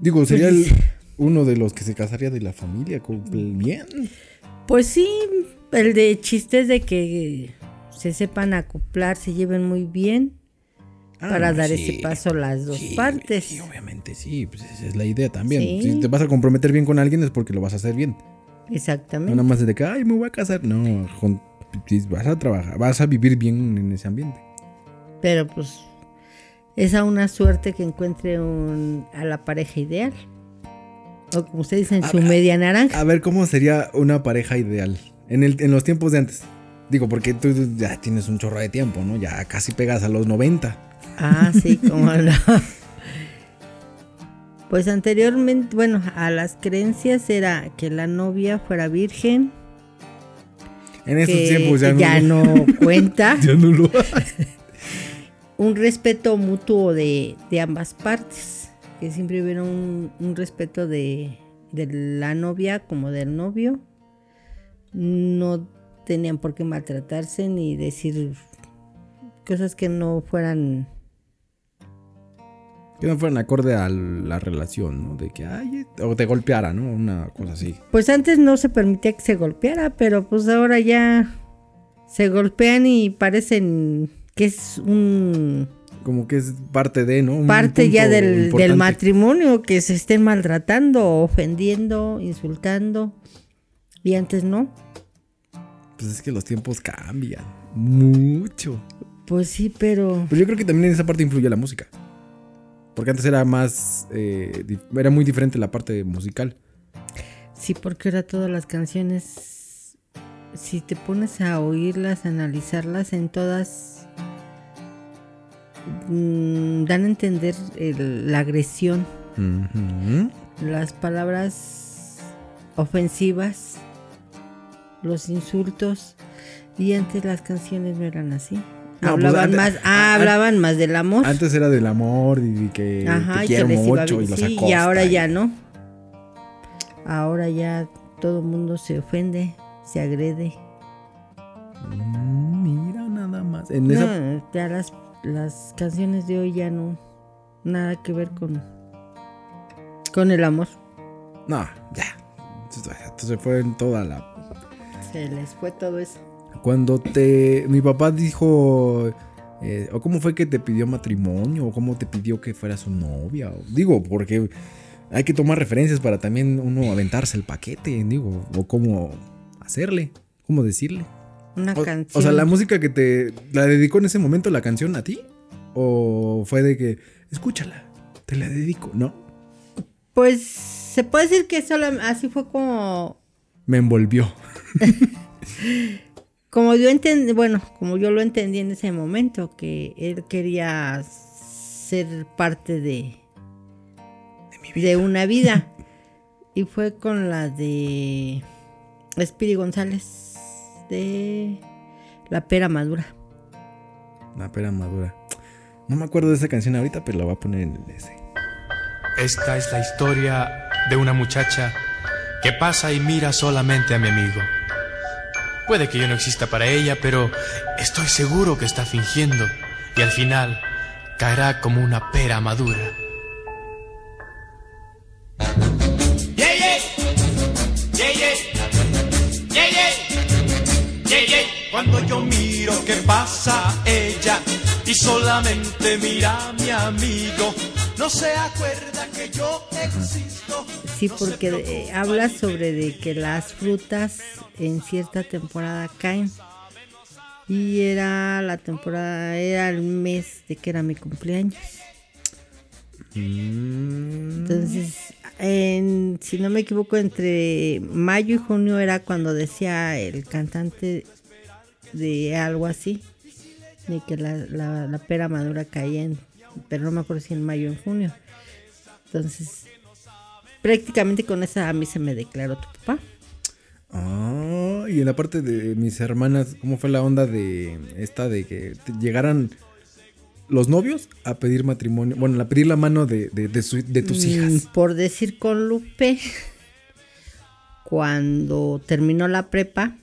Digo, 0.01 0.25
sería 0.27 0.49
el- 0.49 0.67
uno 1.19 1.45
de 1.45 1.57
los 1.57 1.73
que 1.73 1.85
se 1.85 1.95
casaría 1.95 2.31
de 2.31 2.41
la 2.41 2.53
familia 2.53 3.01
con 3.01 3.23
bien. 3.59 3.87
Pues 4.67 4.87
sí, 4.87 5.09
el 5.73 5.95
de 5.95 6.19
chistes 6.21 6.69
de 6.69 6.81
que 6.81 7.51
se 8.03 8.13
sepan 8.13 8.53
acoplar, 8.55 9.17
se 9.17 9.33
lleven 9.33 9.65
muy 9.67 9.85
bien 9.85 10.33
para 11.21 11.49
Ah, 11.49 11.53
dar 11.53 11.69
sí. 11.69 11.75
ese 11.75 12.03
paso 12.03 12.31
a 12.31 12.35
las 12.35 12.67
dos 12.67 12.77
Sí, 12.79 12.95
partes. 12.97 13.45
Sí, 13.45 13.61
obviamente 13.61 14.15
sí, 14.17 14.47
pues 14.47 14.63
esa 14.65 14.87
es 14.87 14.97
la 14.97 15.05
idea 15.05 15.29
también. 15.29 15.63
Sí. 15.63 15.83
Si 15.83 16.01
te 16.01 16.09
vas 16.09 16.21
a 16.23 16.27
comprometer 16.27 16.73
bien 16.73 16.85
con 16.85 16.99
alguien 16.99 17.23
es 17.23 17.31
porque 17.31 17.53
lo 17.53 17.61
vas 17.61 17.75
a 17.75 17.77
hacer 17.77 17.95
bien. 17.95 18.17
No 18.69 18.75
Exactamente. 18.77 19.35
nada 19.37 19.49
más 19.49 19.65
de 19.65 19.73
que, 19.75 19.85
ay, 19.85 20.05
me 20.05 20.15
voy 20.15 20.27
a 20.27 20.31
casar. 20.31 20.65
No, 20.65 21.07
vas 22.11 22.27
a 22.27 22.39
trabajar, 22.39 22.77
vas 22.79 23.01
a 23.01 23.07
vivir 23.07 23.37
bien 23.37 23.79
en 23.79 23.93
ese 23.93 24.09
ambiente. 24.09 24.41
Pero 25.21 25.47
pues 25.47 25.79
es 26.75 26.95
a 26.95 27.05
una 27.05 27.29
suerte 27.29 27.73
que 27.73 27.83
encuentre 27.85 28.41
un- 28.41 29.07
a 29.15 29.25
la 29.25 29.45
pareja 29.45 29.79
ideal. 29.79 30.13
O 31.37 31.45
como 31.45 31.61
ustedes 31.61 31.83
dicen, 31.89 32.03
A 32.05 32.09
su 32.09 32.17
ver, 32.19 32.27
media 32.27 32.59
naranja. 32.59 32.99
A 32.99 33.05
ver, 33.05 33.21
¿cómo 33.21 33.47
sería 33.47 33.91
una 33.95 34.23
pareja 34.25 34.59
ideal? 34.59 34.99
En, 35.29 35.45
el, 35.45 35.57
en 35.61 35.71
los 35.71 35.85
tiempos 35.85 36.13
de 36.13 36.19
antes. 36.19 36.43
Digo, 36.91 37.09
porque 37.09 37.35
tú 37.35 37.53
ya 37.77 38.01
tienes 38.01 38.29
un 38.29 38.39
chorro 38.39 38.61
de 38.61 38.69
tiempo, 38.69 39.01
¿no? 39.05 39.17
Ya 39.17 39.45
casi 39.45 39.73
pegas 39.73 40.03
a 40.03 40.09
los 40.09 40.27
90. 40.27 40.77
Ah, 41.19 41.53
sí, 41.53 41.77
como 41.89 42.13
no. 42.13 42.33
Pues 44.69 44.89
anteriormente, 44.89 45.77
bueno, 45.77 46.03
a 46.17 46.31
las 46.31 46.57
creencias 46.61 47.29
era 47.29 47.71
que 47.77 47.91
la 47.91 48.07
novia 48.07 48.59
fuera 48.59 48.89
virgen, 48.89 49.53
En 51.05 51.19
esos 51.19 51.37
tiempos 51.37 51.81
ya, 51.81 51.93
ya 51.93 52.21
no, 52.21 52.43
no 52.43 52.67
cuenta, 52.79 53.39
ya 53.43 53.55
no 53.55 53.71
lo 53.71 53.91
un 55.59 55.77
respeto 55.77 56.37
mutuo 56.39 56.95
de, 56.95 57.37
de 57.51 57.61
ambas 57.61 57.95
partes, 57.95 58.71
que 58.99 59.11
siempre 59.11 59.43
hubiera 59.43 59.63
un, 59.63 60.11
un 60.19 60.37
respeto 60.37 60.89
de, 60.89 61.39
de 61.71 61.87
la 61.87 62.35
novia 62.35 62.81
como 62.81 63.11
del 63.11 63.37
novio. 63.37 63.79
No 64.93 65.69
tenían 66.05 66.39
por 66.39 66.55
qué 66.55 66.65
maltratarse 66.65 67.49
ni 67.49 67.77
decir 67.77 68.35
cosas 69.47 69.75
que 69.75 69.89
no 69.89 70.23
fueran 70.27 70.89
Que 73.01 73.07
no 73.07 73.19
fueran 73.19 73.39
acorde 73.39 73.75
a 73.75 73.89
la 73.89 74.39
relación, 74.39 75.09
¿no? 75.09 75.17
De 75.17 75.31
que, 75.31 75.45
ay, 75.45 75.87
o 76.01 76.15
te 76.15 76.27
golpeara, 76.27 76.73
¿no? 76.73 76.93
Una 76.93 77.31
cosa 77.31 77.53
así. 77.53 77.75
Pues 77.91 78.09
antes 78.09 78.39
no 78.39 78.57
se 78.57 78.69
permitía 78.69 79.13
que 79.13 79.23
se 79.23 79.35
golpeara, 79.35 79.91
pero 79.91 80.29
pues 80.29 80.49
ahora 80.49 80.79
ya 80.79 81.35
se 82.07 82.29
golpean 82.29 82.87
y 82.87 83.11
parecen 83.11 84.11
que 84.35 84.45
es 84.45 84.79
un 84.79 85.69
Como 86.05 86.27
que 86.29 86.37
es 86.37 86.55
parte 86.73 87.05
de, 87.05 87.23
¿no? 87.23 87.37
Un 87.37 87.47
parte 87.47 87.91
ya 87.91 88.09
del, 88.09 88.53
del 88.53 88.77
matrimonio 88.77 89.63
que 89.63 89.81
se 89.81 89.95
estén 89.95 90.23
maltratando, 90.23 91.23
ofendiendo, 91.23 92.21
insultando. 92.21 93.13
Y 94.05 94.15
antes 94.15 94.45
no. 94.45 94.69
Pues 96.03 96.15
es 96.15 96.23
que 96.23 96.33
los 96.33 96.45
tiempos 96.45 96.81
cambian 96.81 97.45
mucho. 97.75 98.81
Pues 99.27 99.49
sí, 99.49 99.73
pero 99.79 100.27
Pero 100.29 100.41
yo 100.41 100.47
creo 100.47 100.59
que 100.59 100.65
también 100.65 100.87
en 100.87 100.93
esa 100.95 101.07
parte 101.07 101.23
influye 101.23 101.49
la 101.49 101.55
música. 101.57 101.87
Porque 102.97 103.11
antes 103.11 103.25
era 103.25 103.45
más. 103.45 104.09
eh, 104.13 104.65
era 104.97 105.11
muy 105.11 105.25
diferente 105.25 105.59
la 105.59 105.71
parte 105.71 106.03
musical. 106.05 106.57
sí, 107.55 107.75
porque 107.75 108.09
ahora 108.09 108.25
todas 108.25 108.51
las 108.51 108.67
canciones, 108.67 109.97
si 110.55 110.81
te 110.81 110.97
pones 110.97 111.41
a 111.41 111.61
oírlas, 111.61 112.27
a 112.27 112.31
analizarlas, 112.31 113.13
en 113.13 113.29
todas 113.29 114.07
mm, 116.09 116.85
dan 116.85 117.05
a 117.05 117.07
entender 117.07 117.55
el- 117.77 118.31
la 118.31 118.41
agresión. 118.41 119.07
Las 120.61 120.93
palabras 120.93 122.19
ofensivas, 122.77 123.77
los 125.03 125.29
insultos. 125.29 126.17
Y 126.79 126.95
antes 126.95 127.25
las 127.25 127.43
canciones 127.43 127.97
no 127.99 128.05
eran 128.05 128.33
así. 128.33 128.57
No, 129.01 129.15
pues 129.15 129.25
hablaban 129.27 129.41
antes- 129.45 129.57
más, 129.57 129.75
ah, 129.85 130.15
hablaban 130.15 130.59
más 130.59 130.77
del 130.77 130.95
amor. 130.97 131.27
Antes 131.27 131.53
era 131.55 131.69
del 131.69 131.87
amor 131.87 132.39
y 132.39 132.69
que 132.73 133.07
Ajá, 133.09 133.41
te 133.41 133.47
quiero 133.49 133.69
mucho 133.69 134.21
y 134.23 134.27
los 134.29 134.39
Sí, 134.39 134.57
y 134.61 134.73
ahora 134.73 135.05
y- 135.05 135.11
ya 135.11 135.27
no. 135.29 135.51
Ahora 137.05 137.49
ya 137.49 137.89
todo 138.21 138.39
el 138.39 138.45
mundo 138.45 138.79
se 138.79 139.01
ofende, 139.01 139.55
se 139.85 140.01
agrede. 140.01 140.55
Mm, 141.91 142.63
Mira 142.87 143.03
nada 143.09 143.43
más. 143.43 143.71
En 143.71 143.91
esa- 143.91 144.21
No, 144.21 144.51
ya 144.55 144.69
las, 144.69 144.93
las 145.25 145.75
canciones 145.77 146.27
de 146.29 146.39
hoy 146.39 146.53
ya 146.53 146.71
no. 146.71 146.97
Nada 147.65 147.97
que 148.03 148.13
ver 148.13 148.31
con, 148.31 148.63
con 150.15 150.31
el 150.31 150.43
amor. 150.45 150.69
No, 151.49 151.67
ya. 151.95 152.05
Esto 152.71 153.27
se 153.27 153.37
fue 153.37 153.61
en 153.61 153.77
toda 153.77 154.03
la 154.05 154.32
Se 155.13 155.29
les 155.29 155.51
fue 155.51 155.71
todo 155.73 155.99
eso. 155.99 156.19
Cuando 156.63 156.99
te. 156.99 157.67
Mi 157.69 157.81
papá 157.81 158.11
dijo. 158.11 159.13
eh, 159.63 159.89
o 159.93 160.01
cómo 160.01 160.21
fue 160.21 160.35
que 160.35 160.45
te 160.47 160.59
pidió 160.59 160.87
matrimonio, 160.87 161.67
o 161.67 161.73
cómo 161.73 161.97
te 161.97 162.07
pidió 162.07 162.41
que 162.41 162.55
fueras 162.55 162.81
su 162.81 162.91
novia. 162.91 163.51
o- 163.51 163.63
digo, 163.75 164.03
porque 164.03 164.49
hay 165.11 165.25
que 165.25 165.35
tomar 165.35 165.59
referencias 165.59 166.01
para 166.01 166.19
también 166.19 166.59
uno 166.59 166.91
aventarse 166.91 167.37
el 167.37 167.45
paquete, 167.45 168.03
digo, 168.05 168.45
o 168.57 168.67
cómo 168.67 169.11
hacerle, 169.61 170.11
cómo 170.47 170.63
decirle. 170.63 171.05
Una 171.57 171.73
O, 171.75 171.83
canción. 171.85 172.19
o 172.19 172.23
sea, 172.23 172.33
la 172.33 172.45
música 172.45 172.81
que 172.81 172.89
te. 172.89 173.33
¿La 173.53 173.67
dedicó 173.67 173.99
en 173.99 174.07
ese 174.07 174.19
momento 174.19 174.51
la 174.51 174.63
canción 174.63 174.97
a 174.97 175.05
ti? 175.05 175.21
¿O 175.75 176.45
fue 176.47 176.63
de 176.63 176.77
que. 176.77 176.99
Escúchala, 177.31 177.85
te 178.27 178.37
la 178.37 178.49
dedico? 178.49 178.91
No. 178.95 179.15
Pues 180.13 180.43
se 180.43 181.05
puede 181.05 181.29
decir 181.29 181.47
que 181.47 181.63
solo 181.63 181.87
así 182.03 182.29
fue 182.29 182.47
como 182.49 183.17
Me 183.67 183.79
envolvió. 183.79 184.31
Como 186.51 186.75
yo 186.75 186.89
entendí, 186.89 187.33
bueno, 187.33 187.61
como 187.79 187.97
yo 187.97 188.11
lo 188.11 188.21
entendí 188.21 188.59
en 188.59 188.73
ese 188.73 188.93
momento 188.93 189.57
que 189.57 189.95
él 189.97 190.25
quería 190.29 191.03
ser 191.03 192.27
parte 192.37 192.81
de 192.81 193.23
de 194.75 194.97
una 194.97 195.27
vida 195.27 195.67
y 196.55 196.65
fue 196.65 196.95
con 196.95 197.31
la 197.31 197.49
de 197.49 198.43
Speedy 199.21 199.55
González 199.55 200.37
de 200.89 201.59
La 202.29 202.47
pera 202.49 202.69
madura. 202.69 203.07
La 204.39 204.51
pera 204.51 204.71
madura. 204.71 205.15
No 205.89 205.97
me 205.97 206.05
acuerdo 206.05 206.31
de 206.31 206.37
esa 206.37 206.49
canción 206.49 206.77
ahorita, 206.77 207.05
pero 207.05 207.19
la 207.19 207.25
voy 207.25 207.35
a 207.35 207.41
poner 207.41 207.61
en 207.61 207.77
el 207.77 207.95
ese. 207.95 208.17
Esta 209.19 209.57
es 209.57 209.71
la 209.73 209.81
historia 209.81 210.71
de 210.89 210.97
una 210.97 211.13
muchacha 211.13 211.73
que 212.43 212.53
pasa 212.53 212.93
y 212.93 213.01
mira 213.01 213.33
solamente 213.33 213.95
a 213.95 213.99
mi 213.99 214.09
amigo. 214.09 214.41
Puede 215.67 215.89
que 215.89 215.99
yo 215.99 216.09
no 216.09 216.15
exista 216.15 216.47
para 216.47 216.67
ella, 216.67 216.99
pero 217.01 217.31
estoy 217.79 218.07
seguro 218.07 218.59
que 218.59 218.65
está 218.65 218.85
fingiendo 218.85 219.47
y 219.97 220.03
al 220.03 220.11
final 220.11 220.61
caerá 221.19 221.61
como 221.61 221.81
una 221.81 222.11
pera 222.11 222.41
madura. 222.41 222.93
Cuando 231.71 232.05
yo 232.07 232.21
miro 232.21 232.85
que 232.85 232.95
pasa 232.97 233.75
ella 233.87 234.39
y 234.85 234.95
solamente 234.95 235.97
mira 235.99 236.49
a 236.49 236.53
mi 236.53 236.71
amigo, 236.71 237.55
no 237.97 238.11
se 238.11 238.31
acuerda 238.37 239.09
que 239.15 239.31
yo 239.31 239.69
existo. 239.83 240.22
Sí, 241.03 241.09
porque 241.19 241.49
eh, 241.49 241.91
habla 241.93 242.29
sobre 242.29 242.71
de 242.73 242.97
que 242.97 243.13
las 243.15 243.53
frutas 243.55 244.21
en 244.57 244.81
cierta 244.83 245.25
temporada 245.25 245.91
caen. 245.99 246.31
Y 247.49 247.81
era 247.81 248.41
la 248.41 248.57
temporada, 248.57 249.37
era 249.37 249.69
el 249.69 249.83
mes 249.83 250.43
de 250.49 250.55
que 250.55 250.71
era 250.71 250.85
mi 250.85 250.95
cumpleaños. 250.95 251.57
Entonces, 253.17 255.13
en- 255.41 256.21
si 256.23 256.39
no 256.39 256.51
me 256.51 256.61
equivoco, 256.61 256.97
entre 256.97 257.81
mayo 257.81 258.37
y 258.37 258.39
junio 258.39 258.79
era 258.79 259.01
cuando 259.01 259.35
decía 259.35 259.99
el 259.99 260.25
cantante 260.25 261.05
de 261.93 262.37
algo 262.37 262.67
así. 262.67 263.03
de 263.89 264.01
que 264.07 264.17
la, 264.17 264.37
la, 264.37 264.87
la 264.87 264.99
pera 264.99 265.29
madura 265.29 265.65
caía 265.65 266.05
en, 266.05 266.17
pero 266.69 266.85
no 266.85 266.93
me 266.93 267.01
acuerdo 267.01 267.21
si 267.21 267.35
en 267.35 267.43
mayo 267.43 267.71
o 267.71 267.73
en 267.73 267.79
junio. 267.83 268.15
Entonces, 269.07 269.65
prácticamente 270.63 271.25
con 271.25 271.43
esa 271.43 271.69
a 271.69 271.73
mí 271.73 271.85
se 271.87 271.99
me 271.99 272.15
declaró 272.15 272.57
tu 272.57 272.69
papá. 272.79 272.99
Ah, 273.91 274.87
y 274.89 275.01
en 275.01 275.07
la 275.07 275.15
parte 275.15 275.43
de 275.43 275.75
mis 275.75 276.01
hermanas, 276.01 276.57
¿cómo 276.61 276.79
fue 276.79 276.89
la 276.91 277.03
onda 277.03 277.27
de 277.27 277.79
esta 277.99 278.29
de 278.29 278.45
que 278.45 278.73
llegaran 279.01 279.51
los 280.49 280.69
novios 280.69 281.09
a 281.25 281.35
pedir 281.35 281.63
matrimonio? 281.65 282.17
Bueno, 282.19 282.41
a 282.41 282.49
pedir 282.49 282.67
la 282.69 282.77
mano 282.77 283.05
de, 283.07 283.29
de, 283.33 283.49
de 283.49 283.63
su- 283.63 283.83
de 283.87 284.03
tus 284.03 284.25
Mm, 284.25 284.29
hijas. 284.29 284.67
Por 284.73 284.95
decir 284.95 285.39
con 285.39 285.69
Lupe, 285.69 286.19
cuando 287.85 288.81
terminó 288.87 289.29
la 289.29 289.51
prepa, 289.51 289.97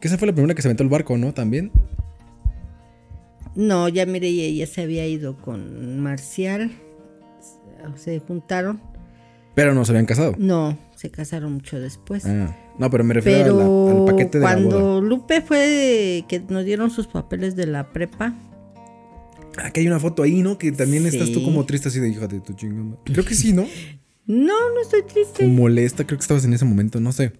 Que 0.00 0.06
esa 0.06 0.16
fue 0.18 0.28
la 0.28 0.32
primera 0.34 0.54
que 0.54 0.62
se 0.62 0.68
aventó 0.68 0.84
el 0.84 0.88
barco, 0.90 1.16
¿no? 1.18 1.32
También. 1.34 1.72
no, 3.56 3.88
ya 3.88 4.06
mire, 4.06 4.28
ella 4.28 4.66
se 4.66 4.82
había 4.82 5.06
ido 5.08 5.36
con 5.36 5.98
Marcial, 6.00 6.70
se 7.96 8.20
juntaron, 8.20 8.80
Pero 9.54 9.74
no 9.74 9.84
se 9.84 9.92
habían 9.92 10.06
casado. 10.06 10.34
no, 10.38 10.76
se 10.96 11.10
casaron 11.10 11.52
mucho 11.54 11.78
después. 11.80 12.24
Ah, 12.26 12.56
no, 12.78 12.90
pero 12.90 13.04
me 13.04 13.14
refiero 13.14 13.54
a 13.54 13.64
la- 13.64 13.98
al 14.00 14.04
paquete 14.04 14.38
de 14.38 14.44
la 14.44 14.50
cuando 14.52 14.80
boda. 14.80 15.00
Lupe 15.00 15.40
fue 15.42 16.24
que 16.28 16.40
nos 16.48 16.64
dieron 16.64 16.90
sus 16.90 17.06
papeles 17.06 17.56
de 17.56 17.66
la 17.66 17.92
prepa, 17.92 18.34
Aquí 19.64 19.80
hay 19.80 19.88
una 19.88 19.98
foto 19.98 20.22
ahí, 20.22 20.40
¿no? 20.40 20.56
Que 20.56 20.70
también 20.70 21.04
estás 21.06 21.32
tú 21.32 21.42
como 21.42 21.64
triste 21.66 21.88
así 21.88 21.98
de 21.98 22.08
hija 22.08 22.28
de 22.28 22.38
tu 22.38 22.52
chingada. 22.52 22.96
Creo 23.04 23.24
que 23.24 23.34
sí, 23.34 23.52
¿no? 23.52 23.62
no, 24.26 24.54
no 24.72 24.80
estoy 24.80 25.00
O 25.00 25.04
triste. 25.06 25.46
molesta, 25.48 26.06
creo 26.06 26.16
que 26.16 26.22
estabas 26.22 26.44
en 26.44 26.52
ese 26.52 26.64
momento, 26.64 27.00
no 27.00 27.10
sé. 27.10 27.32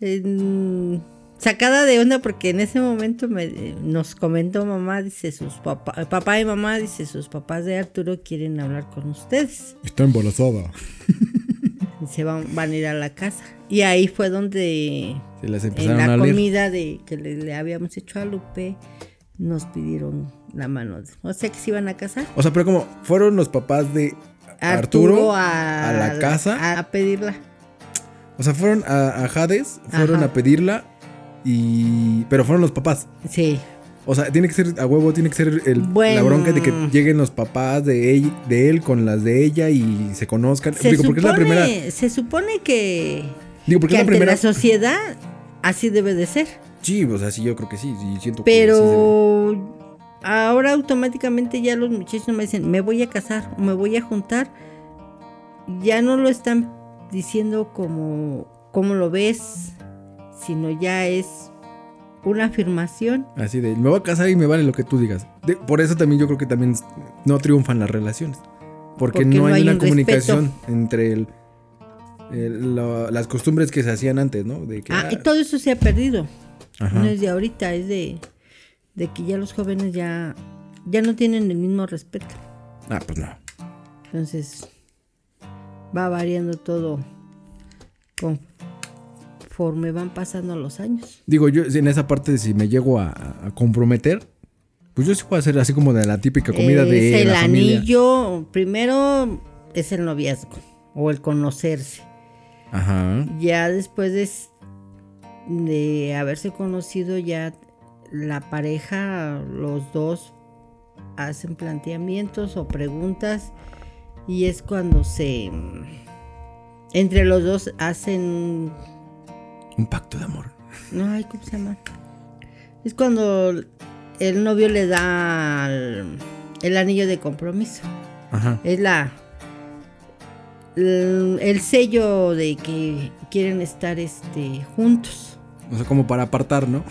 En- 0.00 1.00
sacada 1.42 1.84
de 1.84 1.98
onda 1.98 2.20
porque 2.20 2.50
en 2.50 2.60
ese 2.60 2.80
momento 2.80 3.28
me, 3.28 3.74
nos 3.82 4.14
comentó 4.14 4.64
mamá, 4.64 5.02
dice 5.02 5.32
sus 5.32 5.54
papás, 5.54 6.06
papá 6.06 6.38
y 6.40 6.44
mamá, 6.44 6.78
dice 6.78 7.04
sus 7.06 7.28
papás 7.28 7.64
de 7.64 7.78
Arturo 7.78 8.22
quieren 8.22 8.60
hablar 8.60 8.88
con 8.90 9.08
ustedes. 9.10 9.76
Está 9.84 10.04
embarazada. 10.04 10.70
Se 12.10 12.24
van, 12.24 12.46
van 12.54 12.70
a 12.72 12.74
ir 12.76 12.86
a 12.86 12.94
la 12.94 13.14
casa. 13.14 13.44
Y 13.68 13.82
ahí 13.82 14.08
fue 14.08 14.28
donde 14.28 15.16
Se 15.40 15.48
las 15.48 15.64
en 15.64 15.74
la 15.96 16.04
a 16.04 16.16
leer. 16.16 16.18
comida 16.30 16.68
de 16.70 17.00
que 17.06 17.16
le, 17.16 17.36
le 17.36 17.54
habíamos 17.54 17.96
hecho 17.96 18.20
a 18.20 18.24
Lupe 18.24 18.76
nos 19.38 19.66
pidieron 19.66 20.30
la 20.52 20.68
mano. 20.68 21.00
de- 21.00 21.08
O 21.22 21.32
sea 21.32 21.48
que 21.50 21.58
se 21.58 21.70
iban 21.70 21.88
a 21.88 21.96
casar. 21.96 22.26
O 22.36 22.42
sea, 22.42 22.52
pero 22.52 22.64
como 22.64 22.86
fueron 23.02 23.36
los 23.36 23.48
papás 23.48 23.92
de 23.94 24.14
Arturo, 24.60 25.32
a, 25.34 25.92
la 25.92 26.18
casa. 26.18 26.56
a, 26.56 26.78
a 26.78 26.90
pedirla. 26.90 27.34
O 28.38 28.42
sea, 28.42 28.54
fueron 28.54 28.82
a, 28.86 29.08
a 29.10 29.24
Hades, 29.26 29.80
fueron 29.90 30.16
Ajá. 30.16 30.24
a 30.26 30.32
pedirla 30.32 30.84
y... 31.44 32.24
Pero 32.24 32.44
fueron 32.44 32.60
los 32.60 32.72
papás. 32.72 33.06
Sí. 33.28 33.58
O 34.04 34.14
sea, 34.14 34.32
tiene 34.32 34.48
que 34.48 34.54
ser 34.54 34.74
a 34.80 34.86
huevo, 34.86 35.12
tiene 35.12 35.28
que 35.28 35.36
ser 35.36 35.62
el, 35.64 35.82
la 35.94 36.22
bronca 36.22 36.52
de 36.52 36.60
que 36.60 36.72
lleguen 36.90 37.18
los 37.18 37.30
papás 37.30 37.84
de, 37.84 38.16
él, 38.16 38.32
de 38.48 38.68
él 38.68 38.80
con 38.82 39.04
las 39.04 39.22
de 39.22 39.44
ella 39.44 39.70
y 39.70 40.10
se 40.14 40.26
conozcan. 40.26 40.74
Se 40.74 40.90
Digo, 40.90 41.04
porque 41.04 41.20
es 41.20 41.24
la 41.24 41.32
supone, 41.32 41.48
primera... 41.48 41.90
se 41.90 42.10
supone 42.10 42.58
que, 42.64 43.24
Digo, 43.66 43.78
porque 43.80 43.94
que 43.94 44.00
es 44.00 44.06
la 44.06 44.10
primera... 44.10 44.32
la 44.32 44.36
sociedad 44.36 45.16
así 45.62 45.88
debe 45.88 46.14
de 46.14 46.26
ser. 46.26 46.48
Sí, 46.80 47.04
o 47.04 47.16
sea, 47.16 47.30
sí, 47.30 47.44
yo 47.44 47.54
creo 47.54 47.68
que 47.68 47.76
sí. 47.76 47.94
sí 48.00 48.16
siento 48.20 48.42
que 48.42 48.50
sí 48.50 48.56
se 48.56 48.66
debe. 48.66 48.72
Pero 48.72 49.78
ahora 50.24 50.72
automáticamente 50.72 51.62
ya 51.62 51.76
los 51.76 51.90
muchachos 51.90 52.28
me 52.28 52.42
dicen, 52.42 52.68
me 52.68 52.80
voy 52.80 53.02
a 53.02 53.08
casar, 53.08 53.54
o 53.56 53.62
me 53.62 53.72
voy 53.72 53.96
a 53.96 54.02
juntar. 54.02 54.52
Ya 55.80 56.02
no 56.02 56.16
lo 56.16 56.28
están 56.28 56.72
diciendo 57.12 57.72
como, 57.72 58.48
como 58.72 58.94
lo 58.94 59.10
ves, 59.10 59.74
sino 60.46 60.70
ya 60.70 61.06
es 61.06 61.50
una 62.24 62.44
afirmación. 62.46 63.26
Así 63.36 63.60
de, 63.60 63.74
me 63.76 63.88
voy 63.88 63.98
a 63.98 64.02
casar 64.02 64.28
y 64.28 64.36
me 64.36 64.46
vale 64.46 64.62
lo 64.62 64.72
que 64.72 64.84
tú 64.84 64.98
digas. 64.98 65.26
De- 65.46 65.56
por 65.56 65.80
eso 65.80 65.96
también 65.96 66.20
yo 66.20 66.26
creo 66.26 66.38
que 66.38 66.46
también 66.46 66.74
no 67.24 67.38
triunfan 67.38 67.78
las 67.78 67.90
relaciones. 67.90 68.38
Porque, 68.98 69.20
Porque 69.20 69.24
no, 69.24 69.48
no 69.48 69.54
hay, 69.54 69.62
una 69.62 69.72
un 69.72 69.78
comunicación 69.78 70.52
entre 70.68 71.12
el- 71.12 71.26
el- 72.32 72.76
la- 72.76 73.10
las 73.10 73.26
costumbres 73.26 73.70
que 73.70 73.82
se 73.82 73.90
hacían 73.90 74.18
antes, 74.18 74.44
¿no? 74.44 74.64
De 74.66 74.82
que, 74.82 74.92
Ah, 74.92 75.08
y 75.10 75.14
ah, 75.16 75.22
todo 75.22 75.34
eso 75.36 75.58
se 75.58 75.72
ha 75.72 75.76
perdido. 75.76 76.26
ajá. 76.78 76.98
No 77.00 77.06
es 77.06 77.20
de 77.20 77.28
ahorita, 77.28 77.72
es 77.74 77.88
de, 77.88 78.18
de 78.94 79.08
que 79.08 79.24
ya 79.24 79.36
los 79.38 79.52
jóvenes 79.52 79.92
ya, 79.92 80.34
ya 80.86 81.02
no 81.02 81.16
tienen 81.16 81.50
el 81.50 81.56
mismo 81.56 81.86
respeto. 81.86 82.26
Ah, 82.90 83.00
pues 83.04 83.18
no. 83.18 83.28
Entonces 84.06 84.68
va 85.96 86.08
variando 86.08 86.54
todo 86.58 87.00
conforme 89.52 89.92
van 89.92 90.14
pasando 90.14 90.56
los 90.56 90.80
años. 90.80 91.22
Digo, 91.26 91.48
yo 91.48 91.64
en 91.64 91.86
esa 91.86 92.06
parte, 92.06 92.38
si 92.38 92.54
me 92.54 92.68
llego 92.68 92.98
a, 92.98 93.10
a 93.10 93.50
comprometer, 93.54 94.26
pues 94.94 95.06
yo 95.06 95.14
sí 95.14 95.24
voy 95.28 95.36
a 95.36 95.38
hacer 95.40 95.58
así 95.58 95.72
como 95.74 95.92
de 95.92 96.06
la 96.06 96.20
típica 96.20 96.52
comida 96.52 96.82
es 96.84 96.90
de 96.90 97.22
el 97.22 97.28
la 97.28 97.40
familia. 97.40 97.78
anillo, 97.78 98.46
primero 98.50 99.40
es 99.74 99.92
el 99.92 100.04
noviazgo 100.04 100.52
o 100.94 101.10
el 101.10 101.20
conocerse. 101.20 102.02
Ajá. 102.70 103.26
Ya 103.38 103.68
después 103.68 104.50
de 105.48 106.14
haberse 106.14 106.50
conocido, 106.50 107.18
ya 107.18 107.52
la 108.10 108.40
pareja, 108.48 109.42
los 109.50 109.92
dos 109.92 110.32
hacen 111.16 111.56
planteamientos 111.56 112.56
o 112.56 112.66
preguntas 112.66 113.52
y 114.26 114.46
es 114.46 114.62
cuando 114.62 115.04
se... 115.04 115.50
Entre 116.94 117.24
los 117.24 117.42
dos 117.42 117.72
hacen 117.78 118.70
Un 119.78 119.86
pacto 119.86 120.18
de 120.18 120.24
amor. 120.24 120.46
No, 120.90 121.10
ay, 121.10 121.24
¿cómo 121.24 121.42
se 121.44 121.52
llama? 121.52 121.76
Es 122.84 122.94
cuando 122.94 123.54
el 124.18 124.44
novio 124.44 124.68
le 124.68 124.86
da 124.86 125.68
el, 125.70 126.18
el 126.62 126.76
anillo 126.76 127.06
de 127.06 127.18
compromiso. 127.18 127.82
Ajá. 128.30 128.58
Es 128.64 128.80
la 128.80 129.12
el, 130.76 131.38
el 131.40 131.60
sello 131.60 132.30
de 132.30 132.56
que 132.56 133.12
quieren 133.30 133.60
estar 133.60 133.98
este 133.98 134.64
juntos. 134.76 135.38
O 135.70 135.76
sea, 135.76 135.84
como 135.84 136.06
para 136.06 136.24
apartar, 136.24 136.68
¿no? 136.68 136.84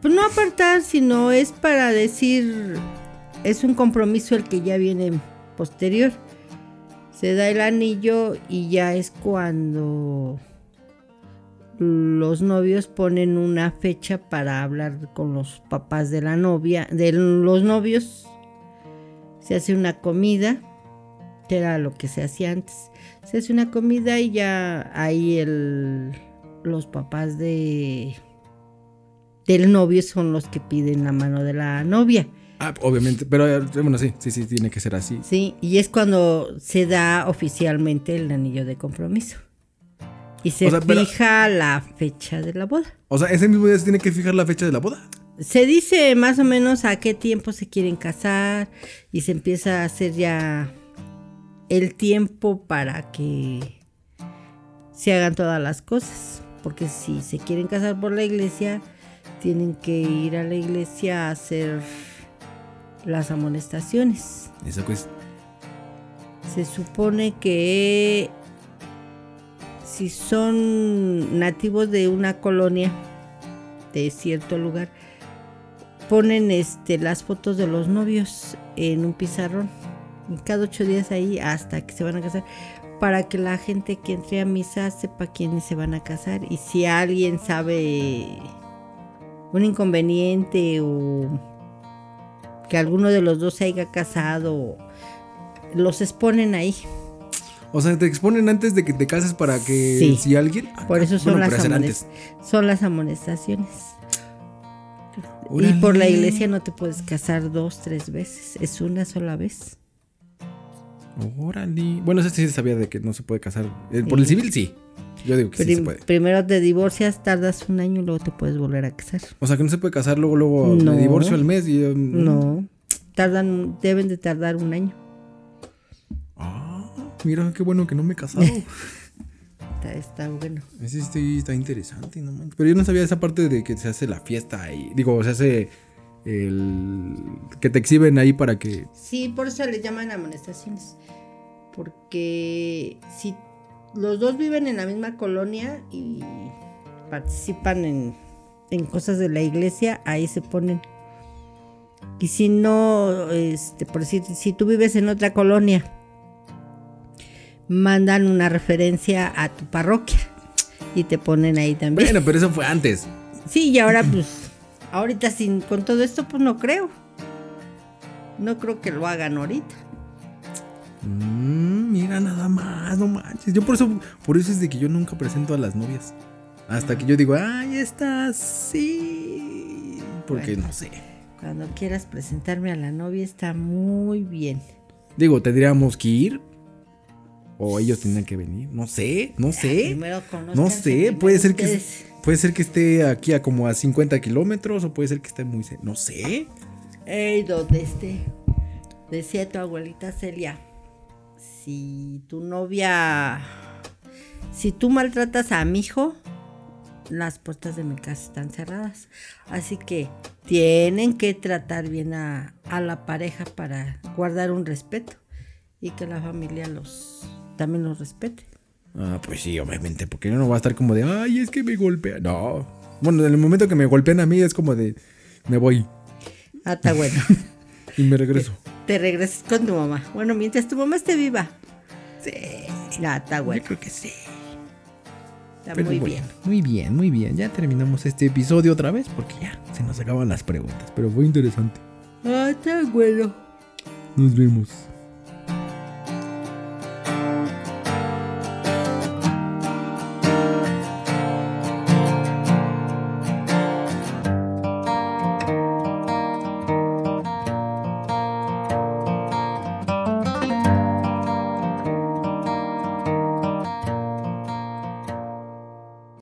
Pues 0.00 0.14
no 0.14 0.24
apartar, 0.24 0.82
sino 0.82 1.32
es 1.32 1.50
para 1.50 1.90
decir 1.90 2.76
es 3.42 3.64
un 3.64 3.74
compromiso 3.74 4.34
el 4.34 4.44
que 4.44 4.60
ya 4.60 4.76
viene 4.76 5.12
posterior. 5.56 6.12
Se 7.18 7.34
da 7.34 7.48
el 7.48 7.60
anillo 7.60 8.36
y 8.48 8.68
ya 8.68 8.94
es 8.94 9.10
cuando 9.10 10.38
los 11.78 12.42
novios 12.42 12.86
ponen 12.86 13.36
una 13.36 13.70
fecha 13.70 14.18
para 14.18 14.62
hablar 14.62 15.10
con 15.14 15.34
los 15.34 15.62
papás 15.68 16.10
de 16.10 16.22
la 16.22 16.36
novia, 16.36 16.86
de 16.90 17.12
los 17.12 17.62
novios. 17.62 18.26
Se 19.40 19.54
hace 19.54 19.74
una 19.74 20.00
comida, 20.00 20.62
que 21.48 21.58
era 21.58 21.78
lo 21.78 21.92
que 21.92 22.08
se 22.08 22.22
hacía 22.22 22.52
antes. 22.52 22.90
Se 23.24 23.38
hace 23.38 23.52
una 23.52 23.70
comida 23.70 24.18
y 24.20 24.30
ya 24.30 24.90
ahí 24.94 25.38
el, 25.38 26.12
los 26.62 26.86
papás 26.86 27.38
de 27.38 28.14
del 29.46 29.70
novio 29.70 30.02
son 30.02 30.32
los 30.32 30.48
que 30.48 30.60
piden 30.60 31.04
la 31.04 31.12
mano 31.12 31.42
de 31.44 31.52
la 31.52 31.84
novia. 31.84 32.26
Ah, 32.58 32.72
obviamente. 32.80 33.26
Pero 33.26 33.46
eh, 33.46 33.60
bueno, 33.74 33.98
sí, 33.98 34.14
sí, 34.18 34.30
sí, 34.30 34.46
tiene 34.46 34.70
que 34.70 34.80
ser 34.80 34.94
así. 34.94 35.18
Sí, 35.22 35.54
y 35.60 35.78
es 35.78 35.88
cuando 35.88 36.58
se 36.58 36.86
da 36.86 37.26
oficialmente 37.28 38.16
el 38.16 38.30
anillo 38.30 38.64
de 38.64 38.76
compromiso. 38.76 39.38
Y 40.44 40.50
se 40.52 40.66
O 40.68 40.70
sea, 40.70 40.80
pero- 40.80 41.04
fija 41.04 41.48
la 41.48 41.82
fecha 41.96 42.40
de 42.40 42.52
la 42.54 42.66
boda. 42.66 42.94
O 43.08 43.18
sea, 43.18 43.28
ese 43.28 43.48
mismo 43.48 43.66
día 43.66 43.76
se 43.78 43.84
tiene 43.84 43.98
que 43.98 44.12
fijar 44.12 44.34
la 44.34 44.46
fecha 44.46 44.66
de 44.66 44.72
la 44.72 44.78
boda. 44.78 45.02
Se 45.40 45.66
dice 45.66 46.14
más 46.14 46.38
o 46.38 46.44
menos 46.44 46.84
a 46.84 47.00
qué 47.00 47.12
tiempo 47.14 47.50
se 47.52 47.68
quieren 47.68 47.96
casar 47.96 48.68
y 49.10 49.22
se 49.22 49.32
empieza 49.32 49.82
a 49.82 49.84
hacer 49.86 50.12
ya 50.12 50.70
el 51.68 51.94
tiempo 51.96 52.66
para 52.66 53.10
que 53.10 53.80
se 54.92 55.12
hagan 55.12 55.34
todas 55.34 55.60
las 55.60 55.82
cosas. 55.82 56.42
Porque 56.62 56.88
si 56.88 57.20
se 57.20 57.38
quieren 57.38 57.66
casar 57.66 57.98
por 58.00 58.12
la 58.12 58.22
iglesia, 58.22 58.80
tienen 59.42 59.74
que 59.74 59.98
ir 59.98 60.36
a 60.36 60.44
la 60.44 60.54
iglesia 60.54 61.28
a 61.28 61.30
hacer 61.32 61.80
las 63.04 63.30
amonestaciones. 63.30 64.50
Eso 64.64 64.84
pues. 64.84 65.08
Se 66.54 66.64
supone 66.64 67.34
que 67.40 68.30
si 69.94 70.08
son 70.08 71.38
nativos 71.38 71.88
de 71.88 72.08
una 72.08 72.40
colonia 72.40 72.90
de 73.92 74.10
cierto 74.10 74.58
lugar, 74.58 74.88
ponen 76.08 76.50
este 76.50 76.98
las 76.98 77.22
fotos 77.22 77.56
de 77.56 77.68
los 77.68 77.86
novios 77.86 78.56
en 78.74 79.04
un 79.04 79.12
pizarrón. 79.12 79.70
Cada 80.44 80.64
ocho 80.64 80.84
días 80.84 81.12
ahí 81.12 81.38
hasta 81.38 81.86
que 81.86 81.94
se 81.94 82.02
van 82.02 82.16
a 82.16 82.20
casar. 82.20 82.44
Para 82.98 83.28
que 83.28 83.38
la 83.38 83.56
gente 83.56 83.96
que 83.96 84.14
entre 84.14 84.40
a 84.40 84.44
misa 84.44 84.90
sepa 84.90 85.28
quiénes 85.28 85.62
se 85.62 85.76
van 85.76 85.94
a 85.94 86.02
casar. 86.02 86.40
Y 86.50 86.56
si 86.56 86.86
alguien 86.86 87.38
sabe 87.38 88.26
un 89.52 89.64
inconveniente 89.64 90.80
o 90.80 91.38
que 92.68 92.78
alguno 92.78 93.10
de 93.10 93.22
los 93.22 93.38
dos 93.38 93.54
se 93.54 93.66
haya 93.66 93.92
casado, 93.92 94.76
los 95.72 96.00
exponen 96.00 96.56
ahí. 96.56 96.74
O 97.76 97.80
sea, 97.80 97.98
te 97.98 98.06
exponen 98.06 98.48
antes 98.48 98.74
de 98.76 98.84
que 98.84 98.92
te 98.92 99.06
cases 99.08 99.34
para 99.34 99.58
que 99.58 99.96
Sí. 99.98 100.16
si 100.16 100.36
alguien. 100.36 100.68
Por 100.86 101.02
eso 101.02 101.18
son 101.18 101.32
Bueno, 101.32 101.38
las 101.40 101.48
pero 101.50 101.60
hacer 101.62 101.72
amones- 101.72 102.06
son 102.48 102.66
las 102.68 102.82
amonestaciones. 102.84 103.66
Y 105.60 105.72
por 105.74 105.96
la 105.96 106.08
iglesia 106.08 106.46
no 106.46 106.62
te 106.62 106.70
puedes 106.72 107.02
casar 107.02 107.50
dos, 107.52 107.82
tres 107.82 108.10
veces. 108.10 108.56
Es 108.60 108.80
una 108.80 109.04
sola 109.04 109.36
vez. 109.36 109.76
Órale. 111.38 112.00
Bueno, 112.04 112.20
eso 112.20 112.30
sí 112.30 112.48
sabía 112.48 112.76
de 112.76 112.88
que 112.88 113.00
no 113.00 113.12
se 113.12 113.22
puede 113.22 113.40
casar. 113.40 113.66
Eh, 113.92 114.02
Por 114.02 114.18
el 114.18 114.26
civil 114.26 114.52
sí. 114.52 114.72
Yo 115.26 115.36
digo 115.36 115.50
que 115.50 115.64
sí 115.64 115.74
se 115.76 115.82
puede. 115.82 115.98
primero 115.98 116.44
te 116.46 116.60
divorcias, 116.60 117.22
tardas 117.22 117.68
un 117.68 117.80
año 117.80 118.02
y 118.02 118.04
luego 118.04 118.22
te 118.24 118.30
puedes 118.30 118.56
volver 118.58 118.84
a 118.84 118.90
casar. 118.96 119.20
O 119.40 119.46
sea 119.46 119.56
que 119.56 119.62
no 119.64 119.68
se 119.70 119.78
puede 119.78 119.92
casar 119.92 120.18
luego, 120.18 120.36
luego 120.36 120.76
No. 120.80 120.92
me 120.92 120.98
divorcio 121.00 121.34
al 121.34 121.44
mes 121.44 121.66
y. 121.68 121.82
um, 121.84 122.24
No. 122.24 122.64
Tardan, 123.14 123.78
deben 123.80 124.08
de 124.08 124.16
tardar 124.18 124.56
un 124.56 124.72
año. 124.74 124.92
Ah, 126.36 126.63
mira 127.24 127.52
qué 127.54 127.62
bueno 127.62 127.86
que 127.86 127.94
no 127.94 128.02
me 128.02 128.14
he 128.14 128.16
casado. 128.16 128.46
Está, 129.76 129.92
está 129.94 130.28
bueno. 130.28 130.62
Ese 130.82 131.02
sí 131.02 131.38
está 131.38 131.54
interesante, 131.54 132.20
no 132.22 132.32
manches. 132.32 132.54
Pero 132.56 132.70
yo 132.70 132.74
no 132.74 132.84
sabía 132.84 133.02
esa 133.02 133.20
parte 133.20 133.48
de 133.50 133.62
que 133.62 133.76
se 133.76 133.88
hace 133.88 134.06
la 134.06 134.20
fiesta 134.20 134.62
ahí. 134.62 134.90
Digo, 134.94 135.22
se 135.22 135.30
hace 135.30 135.68
el. 136.24 137.16
que 137.60 137.68
te 137.68 137.78
exhiben 137.78 138.18
ahí 138.18 138.32
para 138.32 138.58
que. 138.58 138.86
Sí, 138.94 139.28
por 139.28 139.46
eso 139.48 139.64
le 139.66 139.80
llaman 139.80 140.10
amonestaciones. 140.10 140.96
Porque 141.74 142.98
si 143.14 143.34
los 143.94 144.20
dos 144.20 144.38
viven 144.38 144.68
en 144.68 144.76
la 144.76 144.86
misma 144.86 145.16
colonia 145.16 145.82
y 145.90 146.20
participan 147.10 147.84
en, 147.84 148.14
en 148.70 148.86
cosas 148.86 149.18
de 149.18 149.28
la 149.28 149.42
iglesia, 149.42 150.00
ahí 150.04 150.26
se 150.26 150.40
ponen. 150.40 150.80
Y 152.18 152.28
si 152.28 152.48
no, 152.48 153.30
este, 153.30 153.86
por 153.86 154.00
decir, 154.00 154.22
si 154.24 154.52
tú 154.52 154.66
vives 154.66 154.96
en 154.96 155.08
otra 155.08 155.34
colonia, 155.34 155.92
mandan 157.68 158.26
una 158.26 158.48
referencia 158.48 159.32
a 159.36 159.48
tu 159.48 159.64
parroquia 159.66 160.18
y 160.94 161.04
te 161.04 161.18
ponen 161.18 161.58
ahí 161.58 161.74
también. 161.74 162.08
Bueno, 162.08 162.22
pero 162.24 162.38
eso 162.38 162.50
fue 162.50 162.64
antes. 162.66 163.06
Sí, 163.48 163.70
y 163.70 163.78
ahora 163.78 164.02
pues, 164.02 164.50
ahorita 164.92 165.30
sin, 165.30 165.60
con 165.60 165.84
todo 165.84 166.02
esto 166.02 166.26
pues 166.28 166.42
no 166.42 166.56
creo. 166.58 166.88
No 168.38 168.58
creo 168.58 168.80
que 168.80 168.90
lo 168.90 169.06
hagan 169.06 169.36
ahorita. 169.38 169.74
Mm, 171.02 171.92
mira 171.92 172.20
nada 172.20 172.48
más, 172.48 172.98
no 172.98 173.06
manches. 173.06 173.52
Yo 173.54 173.62
por 173.62 173.74
eso, 173.76 173.88
por 174.24 174.36
eso 174.38 174.50
es 174.50 174.60
de 174.60 174.68
que 174.68 174.78
yo 174.78 174.88
nunca 174.88 175.16
presento 175.16 175.54
a 175.54 175.58
las 175.58 175.74
novias. 175.74 176.14
Hasta 176.68 176.96
que 176.96 177.04
yo 177.04 177.16
digo, 177.16 177.34
ay, 177.38 177.76
esta 177.76 178.32
sí. 178.32 179.98
Porque 180.26 180.52
Bueno. 180.54 180.68
no 180.68 180.72
sé. 180.72 180.90
Cuando 181.40 181.66
quieras 181.74 182.06
presentarme 182.06 182.72
a 182.72 182.76
la 182.76 182.90
novia 182.90 183.22
está 183.22 183.52
muy 183.52 184.22
bien. 184.22 184.62
Digo, 185.18 185.42
tendríamos 185.42 185.96
que 185.98 186.08
ir. 186.08 186.40
O 187.58 187.78
ellos 187.78 188.00
tendrían 188.00 188.24
que 188.24 188.36
venir. 188.36 188.68
No 188.72 188.86
sé, 188.86 189.34
no 189.38 189.52
sé. 189.52 189.96
No 190.54 190.70
sé, 190.70 191.16
puede 191.18 191.38
ser 191.38 191.54
que 191.54 191.80
puede 192.22 192.38
ser 192.38 192.52
que 192.54 192.62
esté 192.62 193.06
aquí 193.06 193.32
a 193.32 193.42
como 193.42 193.66
a 193.66 193.74
50 193.74 194.20
kilómetros 194.20 194.84
o 194.84 194.94
puede 194.94 195.08
ser 195.08 195.20
que 195.20 195.28
esté 195.28 195.44
muy 195.44 195.64
no 195.82 195.94
sé. 195.94 196.48
Ey, 197.06 197.42
donde 197.42 197.82
esté. 197.82 198.20
Decía 199.10 199.48
tu 199.48 199.58
abuelita 199.58 200.10
Celia, 200.10 200.58
si 201.36 202.22
tu 202.26 202.40
novia, 202.40 203.42
si 204.52 204.72
tú 204.72 204.88
maltratas 204.88 205.52
a 205.52 205.64
mi 205.64 205.80
hijo, 205.80 206.14
las 207.10 207.38
puertas 207.38 207.76
de 207.76 207.84
mi 207.84 207.96
casa 207.96 208.24
están 208.24 208.50
cerradas. 208.50 209.08
Así 209.48 209.76
que 209.76 210.08
tienen 210.46 211.16
que 211.16 211.34
tratar 211.34 211.88
bien 211.88 212.14
a, 212.14 212.54
a 212.64 212.80
la 212.80 213.04
pareja 213.04 213.44
para 213.44 214.00
guardar 214.16 214.50
un 214.50 214.64
respeto 214.64 215.14
y 215.80 215.90
que 215.90 216.06
la 216.06 216.20
familia 216.20 216.66
los 216.66 217.28
también 217.56 217.84
los 217.84 217.98
respete. 217.98 218.44
Ah, 218.96 219.20
pues 219.24 219.40
sí, 219.42 219.58
obviamente, 219.58 220.06
porque 220.06 220.28
yo 220.30 220.36
no 220.36 220.46
voy 220.46 220.54
a 220.54 220.56
estar 220.58 220.74
como 220.74 220.94
de, 220.94 221.02
ay, 221.02 221.38
es 221.40 221.50
que 221.50 221.62
me 221.64 221.74
golpea. 221.76 222.18
No. 222.20 222.66
Bueno, 223.00 223.24
en 223.26 223.32
el 223.32 223.38
momento 223.38 223.66
que 223.68 223.74
me 223.74 223.86
golpean 223.86 224.20
a 224.20 224.26
mí 224.26 224.40
es 224.40 224.54
como 224.54 224.74
de, 224.76 224.94
me 225.48 225.56
voy 225.56 225.84
Ah, 226.64 226.74
está 226.74 226.92
bueno. 226.94 227.20
y 227.96 228.02
me 228.04 228.16
regreso. 228.16 228.52
Te 228.86 228.98
regresas 228.98 229.44
con 229.48 229.66
tu 229.66 229.74
mamá. 229.74 230.02
Bueno, 230.14 230.34
mientras 230.34 230.68
tu 230.68 230.76
mamá 230.76 230.96
esté 230.96 231.16
viva. 231.16 231.48
Sí. 232.22 232.30
Ah, 233.04 233.16
está 233.16 233.40
bueno. 233.40 233.62
Yo 233.62 233.66
creo 233.68 233.80
que 233.80 233.90
sí. 233.90 234.10
Está 235.60 235.74
Pero 235.74 235.88
muy 235.88 235.98
bueno, 235.98 236.14
bien. 236.14 236.24
Muy 236.44 236.62
bien, 236.62 236.94
muy 236.96 237.10
bien. 237.10 237.36
Ya 237.36 237.48
terminamos 237.48 238.04
este 238.06 238.26
episodio 238.26 238.72
otra 238.72 238.90
vez 238.90 239.08
porque 239.08 239.34
ya 239.40 239.58
se 239.72 239.82
nos 239.82 239.98
acaban 239.98 240.28
las 240.28 240.42
preguntas. 240.42 240.92
Pero 240.94 241.10
fue 241.10 241.24
interesante. 241.24 241.80
Ah, 242.24 242.48
está 242.50 242.82
bueno. 242.84 243.34
Nos 244.16 244.34
vemos. 244.36 244.68